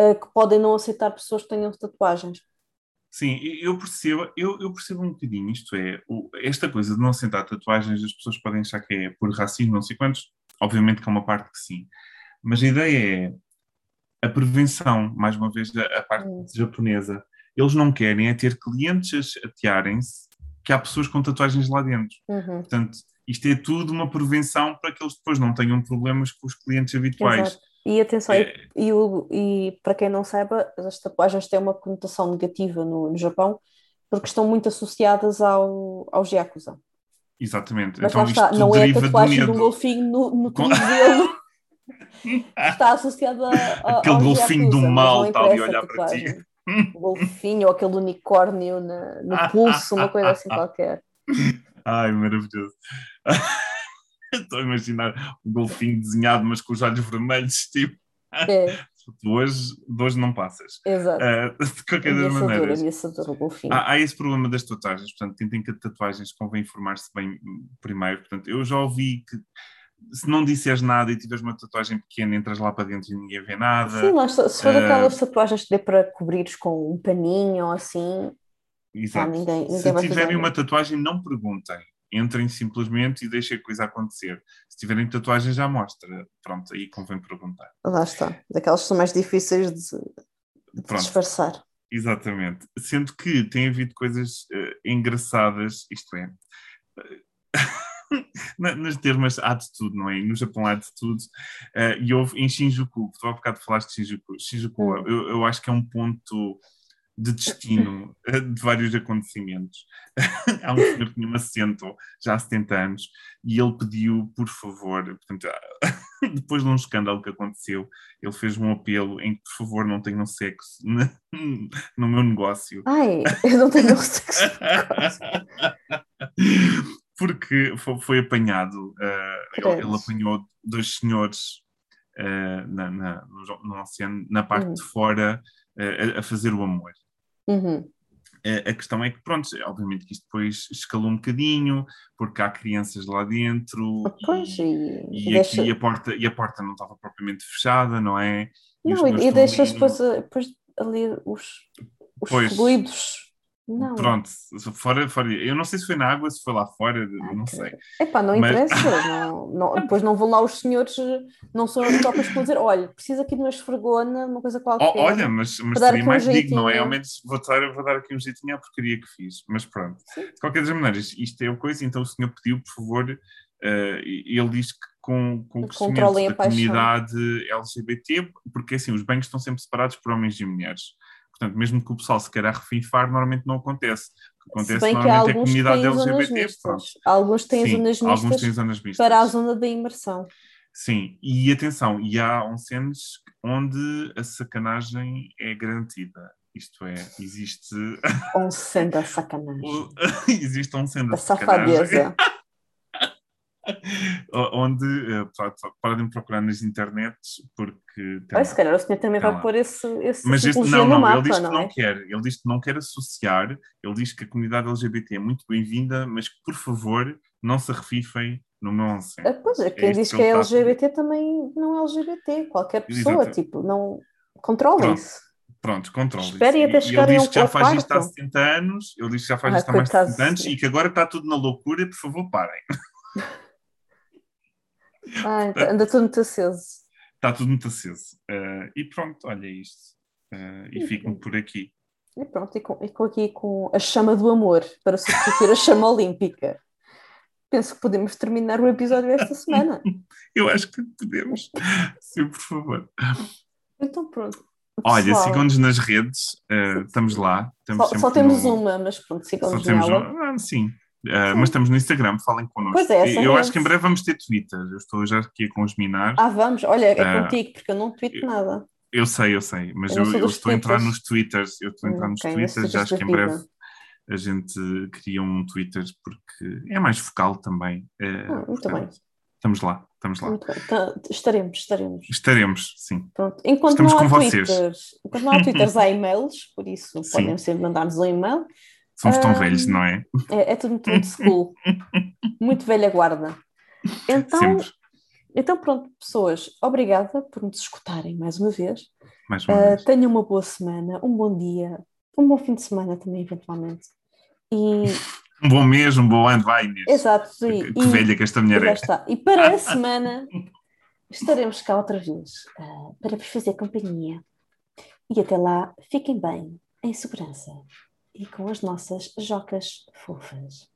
uh, 0.00 0.14
que 0.14 0.32
podem 0.32 0.60
não 0.60 0.74
aceitar 0.74 1.10
pessoas 1.10 1.42
que 1.42 1.48
tenham 1.48 1.72
tatuagens. 1.72 2.40
Sim, 3.10 3.40
eu 3.60 3.76
percebo, 3.76 4.30
eu, 4.36 4.60
eu 4.60 4.72
percebo 4.72 5.02
um 5.02 5.10
bocadinho, 5.10 5.50
isto 5.50 5.74
é, 5.74 6.00
o, 6.06 6.30
esta 6.44 6.68
coisa 6.68 6.94
de 6.94 7.00
não 7.00 7.08
aceitar 7.08 7.42
tatuagens, 7.42 8.04
as 8.04 8.12
pessoas 8.12 8.38
podem 8.38 8.60
achar 8.60 8.80
que 8.80 8.94
é 8.94 9.10
por 9.18 9.34
racismo, 9.34 9.74
não 9.74 9.82
sei 9.82 9.96
quantos, 9.96 10.32
obviamente 10.60 11.02
que 11.02 11.08
é 11.08 11.10
uma 11.10 11.26
parte 11.26 11.50
que 11.50 11.58
sim, 11.58 11.88
mas 12.40 12.62
a 12.62 12.66
ideia 12.68 13.26
é 13.26 13.34
a 14.22 14.28
prevenção, 14.28 15.12
mais 15.16 15.36
uma 15.36 15.50
vez, 15.50 15.74
a, 15.74 15.98
a 15.98 16.02
parte 16.02 16.28
hum. 16.28 16.46
japonesa. 16.54 17.24
Eles 17.56 17.74
não 17.74 17.92
querem 17.92 18.28
é 18.28 18.34
ter 18.34 18.58
clientes 18.58 19.34
a 19.44 19.48
atearem-se 19.48 20.28
que 20.64 20.72
há 20.72 20.78
pessoas 20.78 21.08
com 21.08 21.22
tatuagens 21.22 21.68
lá 21.68 21.82
dentro. 21.82 22.16
Uhum. 22.28 22.60
Portanto, 22.60 22.98
isto 23.26 23.48
é 23.48 23.54
tudo 23.54 23.92
uma 23.92 24.10
prevenção 24.10 24.76
para 24.80 24.92
que 24.92 25.02
eles 25.02 25.14
depois 25.16 25.38
não 25.38 25.54
tenham 25.54 25.82
problemas 25.82 26.32
com 26.32 26.46
os 26.46 26.54
clientes 26.54 26.94
habituais. 26.94 27.48
Exato. 27.48 27.70
E 27.86 28.00
atenção, 28.00 28.34
é... 28.34 28.52
e, 28.76 28.90
e, 28.90 29.68
e, 29.68 29.80
para 29.82 29.94
quem 29.94 30.08
não 30.08 30.22
saiba, 30.22 30.70
as 30.76 30.98
tatuagens 31.00 31.48
têm 31.48 31.58
uma 31.58 31.72
conotação 31.72 32.30
negativa 32.30 32.84
no, 32.84 33.10
no 33.10 33.16
Japão 33.16 33.58
porque 34.10 34.26
estão 34.26 34.46
muito 34.46 34.68
associadas 34.68 35.40
ao, 35.40 36.06
aos 36.12 36.30
Yakuza. 36.30 36.76
Exatamente. 37.38 38.02
Mas 38.02 38.12
então, 38.12 38.24
está, 38.24 38.52
não 38.52 38.74
é 38.74 38.90
a 38.90 38.94
tatuagem 38.94 39.46
do 39.46 39.54
golfinho 39.54 40.10
no, 40.10 40.30
no 40.34 40.50
tornozelo. 40.50 41.28
está 42.58 42.92
associada 42.92 43.48
a, 43.48 43.98
Aquele 43.98 44.18
golfinho 44.18 44.64
Yakuza, 44.64 44.82
do 44.82 44.90
mal 44.90 45.26
está 45.26 45.40
ali 45.40 45.60
a 45.60 45.62
olhar 45.62 45.86
para 45.86 46.06
ti. 46.06 46.44
O 46.94 47.00
golfinho 47.00 47.66
ou 47.66 47.72
aquele 47.72 47.94
unicórnio 47.94 48.80
na, 48.80 49.22
no 49.22 49.50
pulso, 49.50 49.94
uma 49.94 50.08
coisa 50.08 50.30
assim 50.30 50.48
qualquer. 50.48 51.02
Ai, 51.84 52.12
maravilhoso. 52.12 52.74
Estou 54.32 54.60
a 54.60 54.62
imaginar 54.62 55.38
o 55.44 55.50
golfinho 55.50 56.00
desenhado, 56.00 56.44
mas 56.44 56.60
com 56.60 56.72
os 56.72 56.82
olhos 56.82 57.00
vermelhos, 57.00 57.68
tipo. 57.70 57.96
É. 58.32 58.78
hoje, 59.26 59.74
de 59.88 60.02
hoje 60.02 60.18
não 60.18 60.32
passas. 60.32 60.80
Exato. 60.86 61.24
Uh, 61.24 61.64
de 61.64 61.84
qualquer 61.84 62.14
das 62.14 62.32
maneiras. 62.32 63.04
o 63.04 63.34
golfinho. 63.34 63.72
Há, 63.72 63.92
há, 63.92 63.98
esse 63.98 64.16
problema 64.16 64.48
das 64.48 64.62
tatuagens, 64.62 65.10
portanto, 65.16 65.36
quem 65.36 65.48
tem 65.48 65.62
tatuagens 65.62 66.32
convém 66.32 66.62
informar-se 66.62 67.10
bem 67.14 67.38
primeiro. 67.80 68.18
Portanto, 68.18 68.48
eu 68.48 68.64
já 68.64 68.78
ouvi 68.78 69.24
que 69.28 69.36
se 70.12 70.28
não 70.28 70.44
disseres 70.44 70.82
nada 70.82 71.12
e 71.12 71.16
tiveres 71.16 71.42
uma 71.42 71.56
tatuagem 71.56 71.98
pequena, 71.98 72.34
entras 72.34 72.58
lá 72.58 72.72
para 72.72 72.84
dentro 72.84 73.12
e 73.12 73.16
ninguém 73.16 73.42
vê 73.42 73.56
nada. 73.56 74.00
Sim, 74.00 74.12
mas 74.12 74.32
se 74.32 74.62
for 74.62 74.74
uh, 74.74 74.78
aquelas 74.78 75.18
tatuagens 75.18 75.64
que 75.64 75.76
dê 75.76 75.78
para 75.78 76.04
cobrires 76.12 76.56
com 76.56 76.92
um 76.92 76.98
paninho 76.98 77.66
ou 77.66 77.72
assim. 77.72 78.32
Exato. 78.94 79.30
ninguém, 79.30 79.62
ninguém 79.68 79.78
se 79.78 80.00
tiverem 80.00 80.36
uma 80.36 80.50
tatuagem, 80.50 80.98
não 80.98 81.22
perguntem. 81.22 81.78
Entrem 82.12 82.48
simplesmente 82.48 83.24
e 83.24 83.30
deixem 83.30 83.56
a 83.56 83.62
coisa 83.62 83.84
acontecer. 83.84 84.42
Se 84.68 84.78
tiverem 84.78 85.08
tatuagens, 85.08 85.54
já 85.54 85.68
mostra. 85.68 86.08
Pronto, 86.42 86.74
aí 86.74 86.88
convém 86.90 87.20
perguntar. 87.20 87.70
Lá 87.84 88.02
está. 88.02 88.36
Daquelas 88.50 88.82
que 88.82 88.88
são 88.88 88.96
mais 88.96 89.12
difíceis 89.12 89.70
de, 89.70 89.98
de 90.74 90.82
disfarçar. 90.96 91.62
Exatamente. 91.92 92.66
Sendo 92.78 93.14
que 93.14 93.44
tem 93.44 93.68
havido 93.68 93.94
coisas 93.94 94.42
uh, 94.52 94.74
engraçadas, 94.84 95.86
isto 95.90 96.16
é. 96.16 96.30
Nas 98.58 98.96
termas 98.96 99.38
há 99.38 99.54
de 99.54 99.66
tudo, 99.76 99.94
não 99.94 100.10
é? 100.10 100.20
No 100.20 100.34
Japão 100.34 100.66
há 100.66 100.74
de 100.74 100.86
tudo. 100.98 101.20
Uh, 101.76 102.02
e 102.02 102.12
houve 102.12 102.38
em 102.38 102.48
Shinjuku, 102.48 103.12
tu 103.18 103.26
há 103.26 103.32
bocado 103.32 103.60
falaste 103.60 103.88
de 103.88 103.94
Shinjuku. 103.94 104.36
Shinjuku, 104.38 104.82
hum. 104.82 105.04
eu, 105.06 105.28
eu 105.28 105.44
acho 105.44 105.62
que 105.62 105.70
é 105.70 105.72
um 105.72 105.82
ponto 105.82 106.58
de 107.20 107.32
destino 107.32 108.16
eh, 108.26 108.40
de 108.40 108.60
vários 108.62 108.94
acontecimentos. 108.94 109.84
Há 110.64 110.72
um 110.72 110.76
senhor 110.76 111.08
que 111.08 111.14
tinha 111.14 111.28
um 111.28 111.34
assento 111.34 111.94
já 112.22 112.34
há 112.34 112.38
70 112.38 112.74
anos 112.74 113.08
e 113.44 113.60
ele 113.60 113.76
pediu, 113.76 114.32
por 114.34 114.48
favor, 114.48 115.04
portanto, 115.04 115.48
depois 116.34 116.62
de 116.62 116.68
um 116.68 116.74
escândalo 116.74 117.22
que 117.22 117.28
aconteceu, 117.28 117.88
ele 118.22 118.32
fez 118.32 118.56
um 118.56 118.72
apelo 118.72 119.20
em 119.20 119.34
que, 119.34 119.42
por 119.42 119.64
favor, 119.64 119.84
não 119.86 120.00
tenham 120.00 120.24
sexo 120.24 120.78
no 121.96 122.08
meu 122.08 122.22
negócio. 122.22 122.82
Ai, 122.86 123.22
eu 123.44 123.58
não 123.58 123.70
tenho 123.70 123.96
sexo 123.98 124.50
porque 127.20 127.74
foi, 127.76 128.00
foi 128.00 128.18
apanhado, 128.20 128.92
uh, 128.92 129.58
ele, 129.58 129.82
ele, 129.82 129.94
apanhou 129.94 130.42
dois 130.64 130.94
senhores 130.94 131.60
uh, 132.18 132.66
na, 132.66 132.90
na, 132.90 133.26
no, 133.26 133.62
no, 133.62 133.82
oceano, 133.82 134.26
na 134.30 134.42
parte 134.42 134.68
uhum. 134.68 134.74
de 134.74 134.82
fora, 134.84 135.42
uh, 135.78 136.16
a, 136.16 136.20
a, 136.20 136.22
fazer 136.22 136.54
o 136.54 136.62
amor. 136.62 136.92
Uhum. 137.46 137.86
A, 138.66 138.72
questão 138.72 139.04
é 139.04 139.10
que, 139.10 139.22
pronto, 139.22 139.50
obviamente 139.66 140.06
que 140.06 140.14
isto 140.14 140.24
depois 140.24 140.66
escalou 140.72 141.10
um 141.10 141.16
bocadinho, 141.16 141.84
porque 142.16 142.40
há 142.40 142.48
crianças 142.48 143.04
lá 143.04 143.22
dentro 143.22 144.02
pois, 144.24 144.58
e, 144.58 145.06
e, 145.12 145.24
deixa... 145.32 145.60
aqui 145.60 145.70
a 145.70 145.76
porta, 145.76 146.14
e 146.14 146.26
a 146.26 146.30
porta 146.30 146.62
não 146.62 146.72
estava 146.72 146.96
propriamente 146.96 147.44
fechada, 147.44 148.00
não 148.00 148.18
é? 148.18 148.48
E 148.82 148.94
não, 148.94 149.06
e, 149.06 149.26
e 149.26 149.30
deixas 149.30 149.72
depois, 149.72 149.98
depois 149.98 150.46
ali 150.78 151.14
os, 151.26 151.44
os 152.22 152.54
fluidos 152.54 153.19
não. 153.78 153.94
Pronto, 153.94 154.28
fora, 154.74 155.08
fora. 155.08 155.32
Eu 155.32 155.54
não 155.54 155.64
sei 155.64 155.78
se 155.78 155.86
foi 155.86 155.96
na 155.96 156.06
água, 156.06 156.30
se 156.30 156.42
foi 156.42 156.52
lá 156.52 156.66
fora, 156.66 157.04
ah, 157.04 157.34
não 157.34 157.46
sei. 157.46 157.72
Epá, 158.00 158.22
não 158.22 158.38
Mas... 158.38 158.50
interessa. 158.50 158.74
não, 159.08 159.46
não, 159.48 159.74
depois 159.74 160.02
não 160.02 160.16
vão 160.16 160.30
lá 160.30 160.42
os 160.42 160.58
senhores, 160.58 160.96
não 161.54 161.66
são 161.66 161.82
tropas 162.00 162.28
que 162.28 162.34
vão 162.34 162.42
dizer: 162.42 162.58
olha, 162.58 162.88
precisa 162.88 163.22
aqui 163.22 163.34
de 163.34 163.42
uma 163.42 163.48
esfregona, 163.48 164.26
uma 164.26 164.40
coisa 164.40 164.60
qualquer. 164.60 164.92
Oh, 164.94 165.00
olha, 165.00 165.28
mas, 165.28 165.58
mas 165.60 165.78
seria 165.78 166.04
mais 166.04 166.26
um 166.26 166.32
digno, 166.32 166.56
não 166.56 166.70
é? 166.70 166.78
Ao 166.78 166.88
menos 166.88 167.20
vou 167.24 167.40
dar, 167.40 167.72
vou 167.72 167.84
dar 167.84 167.96
aqui 167.96 168.14
um 168.14 168.20
jeitinho 168.20 168.54
à 168.54 168.58
porcaria 168.58 169.00
que 169.00 169.06
fiz. 169.16 169.44
Mas 169.48 169.64
pronto. 169.64 169.98
Sim. 170.14 170.22
De 170.22 170.40
qualquer 170.40 170.60
das 170.60 170.70
maneiras, 170.70 171.14
isto 171.16 171.42
é 171.42 171.50
o 171.50 171.56
coisa, 171.56 171.84
então 171.84 172.02
o 172.02 172.06
senhor 172.06 172.32
pediu, 172.34 172.60
por 172.62 172.74
favor, 172.74 173.10
uh, 173.10 174.00
ele 174.04 174.48
diz 174.48 174.72
que 174.72 174.90
com, 175.00 175.44
com 175.48 175.62
o 175.62 175.68
crescimento 175.68 176.14
da 176.14 176.34
comunidade 176.34 177.50
LGBT, 177.50 178.32
porque 178.52 178.74
assim, 178.74 178.92
os 178.92 179.02
banhos 179.02 179.26
estão 179.26 179.40
sempre 179.40 179.62
separados 179.62 179.96
por 179.96 180.12
homens 180.12 180.38
e 180.38 180.44
mulheres. 180.44 180.94
Portanto, 181.40 181.56
mesmo 181.56 181.82
que 181.82 181.90
o 181.90 181.96
pessoal 181.96 182.20
se 182.20 182.30
queira 182.30 182.50
refifar, 182.50 183.10
normalmente 183.10 183.46
não 183.46 183.54
acontece. 183.54 184.10
O 184.40 184.44
que 184.44 184.50
acontece 184.50 184.92
normalmente 184.92 185.28
é 185.28 185.30
a 185.30 185.34
comunidade 185.34 185.86
LGBT. 185.86 186.46
Alguns 187.02 187.44
têm, 187.46 187.64
Sim, 187.64 187.70
zonas 187.70 187.88
mistas 187.88 188.08
alguns 188.08 188.40
têm 188.40 188.52
zonas 188.52 188.82
mistas 188.82 188.96
para 188.98 189.20
a 189.20 189.26
zona 189.26 189.56
da 189.56 189.66
imersão. 189.66 190.26
Sim, 190.72 191.18
e 191.22 191.50
atenção, 191.50 191.98
e 191.98 192.20
há 192.20 192.44
oncenes 192.44 193.22
onde 193.42 194.12
a 194.16 194.22
sacanagem 194.22 195.30
é 195.40 195.54
garantida. 195.54 196.30
Isto 196.54 196.84
é, 196.84 196.94
existe. 197.18 197.74
Onsen 198.36 198.90
da 198.90 199.02
sacanagem. 199.02 199.88
existe 200.28 200.76
onsen 200.76 201.04
da, 201.04 201.12
da 201.12 201.16
sacanagem. 201.16 201.76
Safadeza. 201.76 202.14
onde 204.52 204.84
uh, 204.84 205.30
podem 205.82 206.08
procurar 206.08 206.40
nas 206.40 206.62
internets 206.62 207.42
porque 207.56 208.20
tem, 208.28 208.44
se 208.44 208.54
calhar 208.54 208.74
o 208.74 208.78
senhor 208.78 208.98
também 208.98 209.20
vai 209.20 209.40
pôr 209.40 209.54
esse, 209.54 209.86
esse 210.02 210.28
mas 210.28 210.44
este, 210.44 210.58
não, 210.70 210.86
não, 210.86 211.00
mapa, 211.00 211.18
ele 211.18 211.28
diz 211.28 211.38
que 211.38 211.42
não, 211.42 211.60
é? 211.60 211.68
quer 211.68 211.96
ele 211.96 212.20
diz 212.20 212.36
que 212.36 212.48
não 212.48 212.60
quer 212.60 212.76
associar 212.76 213.58
ele 213.82 213.94
diz 213.94 214.12
que 214.12 214.24
a 214.24 214.28
comunidade 214.28 214.68
LGBT 214.68 215.16
é 215.16 215.18
muito 215.18 215.44
bem-vinda 215.48 216.06
mas 216.06 216.28
que 216.28 216.36
por 216.44 216.54
favor 216.54 217.18
não 217.42 217.58
se 217.58 217.72
refifem 217.72 218.42
no 218.60 218.72
meu 218.72 218.86
onsen 218.86 219.24
ah, 219.26 219.34
pois 219.34 219.58
é, 219.58 219.70
quem 219.70 219.90
é 219.90 219.92
diz 219.92 220.12
que, 220.12 220.22
é 220.22 220.30
LGBT 220.30 220.90
também 220.90 221.52
não 221.56 221.78
é 221.78 221.80
LGBT 221.82 222.46
qualquer 222.46 222.80
pessoa 222.80 223.22
Exato. 223.22 223.42
tipo, 223.42 223.62
não 223.62 224.00
controlem-se 224.42 225.30
Pronto, 225.60 225.92
controle. 225.92 226.26
Esperem 226.26 226.64
até 226.64 226.80
chegarem 226.80 227.16
Ele 227.16 227.22
diz 227.22 227.28
que 227.28 227.34
já 227.34 227.46
faz 227.46 227.72
isto 227.74 227.92
há 227.92 228.00
70 228.00 228.38
anos, 228.38 228.94
ele 228.98 229.10
diz 229.10 229.22
que 229.22 229.28
já 229.28 229.36
faz 229.36 229.54
ah, 229.54 229.58
isto 229.58 229.68
há 229.68 229.72
mais 229.72 229.90
de 229.90 229.92
70 229.92 230.24
anos 230.24 230.44
e 230.46 230.56
que 230.56 230.66
agora 230.66 230.88
está 230.88 231.06
tudo 231.06 231.28
na 231.28 231.36
loucura, 231.36 231.86
por 231.86 231.96
favor, 231.96 232.30
parem. 232.30 232.60
Ai, 235.24 235.52
anda 235.68 235.86
tudo 235.86 236.02
muito 236.02 236.20
aceso. 236.20 236.80
Está 237.14 237.32
tudo 237.32 237.48
muito 237.48 237.68
aceso. 237.68 238.16
Uh, 238.30 238.70
e 238.74 238.84
pronto, 238.84 239.18
olha 239.26 239.46
isto. 239.46 239.94
Uh, 240.32 240.68
e 240.72 240.86
fico 240.86 241.14
por 241.16 241.36
aqui. 241.36 241.72
E 242.16 242.24
pronto, 242.24 242.56
e 242.56 242.60
com, 242.60 242.84
e 242.84 242.88
com 242.88 243.04
aqui 243.04 243.28
com 243.28 243.70
a 243.74 243.78
chama 243.78 244.16
do 244.16 244.28
amor 244.30 244.64
para 244.84 244.96
substituir 244.96 245.50
a 245.50 245.54
chama 245.54 245.90
olímpica. 245.90 246.60
Penso 247.50 247.74
que 247.74 247.80
podemos 247.80 248.14
terminar 248.16 248.60
o 248.60 248.68
episódio 248.68 249.10
esta 249.10 249.34
semana. 249.34 249.82
Eu 250.34 250.48
acho 250.48 250.70
que 250.70 250.82
podemos. 250.98 251.50
Sim, 252.00 252.28
por 252.28 252.40
favor. 252.40 252.90
Então 253.80 254.08
pronto. 254.10 254.44
Olha, 254.84 255.14
sigam-nos 255.14 255.58
nas 255.58 255.78
redes, 255.78 256.36
uh, 256.50 256.82
estamos 256.86 257.16
lá. 257.16 257.52
Só, 257.66 257.98
só, 257.98 258.10
temos 258.10 258.44
no... 258.44 258.54
uma, 258.54 258.78
mas 258.78 258.98
pronto, 258.98 259.26
sigam-nos 259.26 259.66
nela. 259.66 260.10
Uma... 260.10 260.30
Ah, 260.30 260.38
sim, 260.38 260.70
Uh, 261.06 261.34
mas 261.34 261.48
estamos 261.48 261.70
no 261.70 261.76
Instagram, 261.76 262.18
falem 262.18 262.46
connosco. 262.48 262.76
Pois 262.76 262.90
é, 262.90 263.24
eu 263.24 263.34
acho 263.36 263.50
que 263.50 263.58
em 263.58 263.62
breve 263.62 263.82
vamos 263.82 264.02
ter 264.02 264.18
Twitter. 264.18 264.58
Eu 264.58 264.76
estou 264.76 265.06
já 265.06 265.20
aqui 265.20 265.44
a 265.44 265.48
consminar. 265.48 266.14
Ah, 266.18 266.28
vamos, 266.28 266.62
olha, 266.64 266.86
é 266.86 266.92
uh, 266.92 267.22
contigo, 267.22 267.52
porque 267.54 267.70
eu 267.70 267.74
não 267.74 267.90
tweeto 267.90 268.26
nada. 268.26 268.66
Eu 268.92 269.06
sei, 269.06 269.34
eu 269.34 269.40
sei, 269.40 269.72
mas 269.72 269.96
eu, 269.96 270.04
eu, 270.04 270.18
eu 270.18 270.26
estou 270.26 270.50
a 270.52 270.54
entrar 270.54 270.80
nos 270.80 271.00
Twitters. 271.00 271.60
Eu 271.62 271.70
estou 271.70 271.88
a 271.88 271.92
entrar 271.92 272.08
nos 272.08 272.20
okay, 272.20 272.34
Twitters, 272.34 272.70
já 272.70 272.82
acho 272.82 272.96
que 272.96 273.04
em 273.04 273.06
breve 273.06 273.44
a 274.10 274.16
gente 274.16 274.60
cria 274.92 275.22
um 275.22 275.46
Twitter 275.46 275.84
porque 276.04 276.72
é 276.72 276.78
mais 276.78 276.98
focal 276.98 277.36
também. 277.36 277.86
Uh, 278.02 278.32
ah, 278.32 278.44
muito 278.46 278.68
bem. 278.68 278.88
Estamos 279.36 279.62
lá, 279.62 279.86
estamos 279.94 280.20
lá. 280.20 280.38
Então, 280.64 281.00
estaremos, 281.08 281.58
estaremos. 281.58 282.06
Estaremos, 282.10 282.74
sim. 282.76 283.08
Pronto. 283.14 283.40
Enquanto 283.42 283.70
estamos 283.70 283.92
não 283.92 283.98
há 284.00 284.02
com 284.02 284.16
Twitters, 284.16 284.48
vocês. 284.48 284.78
Enquanto 285.06 285.22
não 285.22 285.32
há 285.32 285.42
Twitters, 285.42 285.76
há 285.78 285.88
e-mails, 285.88 286.52
por 286.54 286.68
isso 286.68 287.02
sim. 287.02 287.10
podem 287.10 287.38
sempre 287.38 287.62
mandar-nos 287.62 287.96
um 287.96 288.04
e-mail 288.04 288.44
Somos 289.00 289.16
tão 289.16 289.34
velhos, 289.34 289.66
não 289.66 289.82
é? 289.82 290.04
É, 290.30 290.52
é 290.52 290.56
tudo 290.56 290.72
muito 290.72 291.06
school. 291.06 291.54
muito 292.38 292.66
velha 292.66 292.90
guarda. 292.90 293.34
Então, 294.06 294.58
então, 295.34 295.56
pronto, 295.56 295.90
pessoas, 295.98 296.50
obrigada 296.62 297.22
por 297.22 297.42
nos 297.42 297.60
escutarem 297.60 298.14
mais 298.18 298.38
uma 298.38 298.50
vez. 298.50 298.82
Mais 299.26 299.48
uma 299.48 299.56
uh, 299.56 299.68
vez. 299.68 299.84
Tenham 299.84 300.10
uma 300.10 300.22
boa 300.22 300.42
semana, 300.42 301.00
um 301.02 301.16
bom 301.16 301.34
dia, 301.34 301.78
um 302.16 302.28
bom 302.28 302.36
fim 302.36 302.54
de 302.54 302.60
semana 302.60 302.94
também, 302.94 303.22
eventualmente. 303.22 303.88
E... 304.52 304.56
Um 305.42 305.48
bom 305.48 305.64
mês, 305.64 305.96
um 305.96 306.06
bom 306.06 306.28
ano, 306.28 306.42
vai, 306.42 306.66
Inês. 306.66 306.84
Exato. 306.86 307.30
E, 307.46 307.72
que, 307.72 307.86
velha 307.86 308.14
que 308.14 308.22
esta 308.22 308.42
mulher 308.42 308.62
e 308.62 308.68
é. 308.68 308.72
Está. 308.74 309.06
E 309.08 309.16
para 309.16 309.54
a 309.54 309.56
semana 309.56 310.28
estaremos 311.10 311.62
cá 311.62 311.78
outra 311.78 311.98
vez 311.98 312.44
uh, 312.58 312.94
para 313.00 313.16
vos 313.16 313.26
fazer 313.26 313.54
companhia. 313.54 314.22
E 315.08 315.18
até 315.18 315.38
lá, 315.38 315.72
fiquem 315.90 316.20
bem, 316.20 316.60
em 316.84 316.92
segurança 316.92 317.50
e 318.14 318.26
com 318.26 318.48
as 318.48 318.60
nossas 318.60 319.12
jocas 319.18 319.84
fofas. 319.94 320.68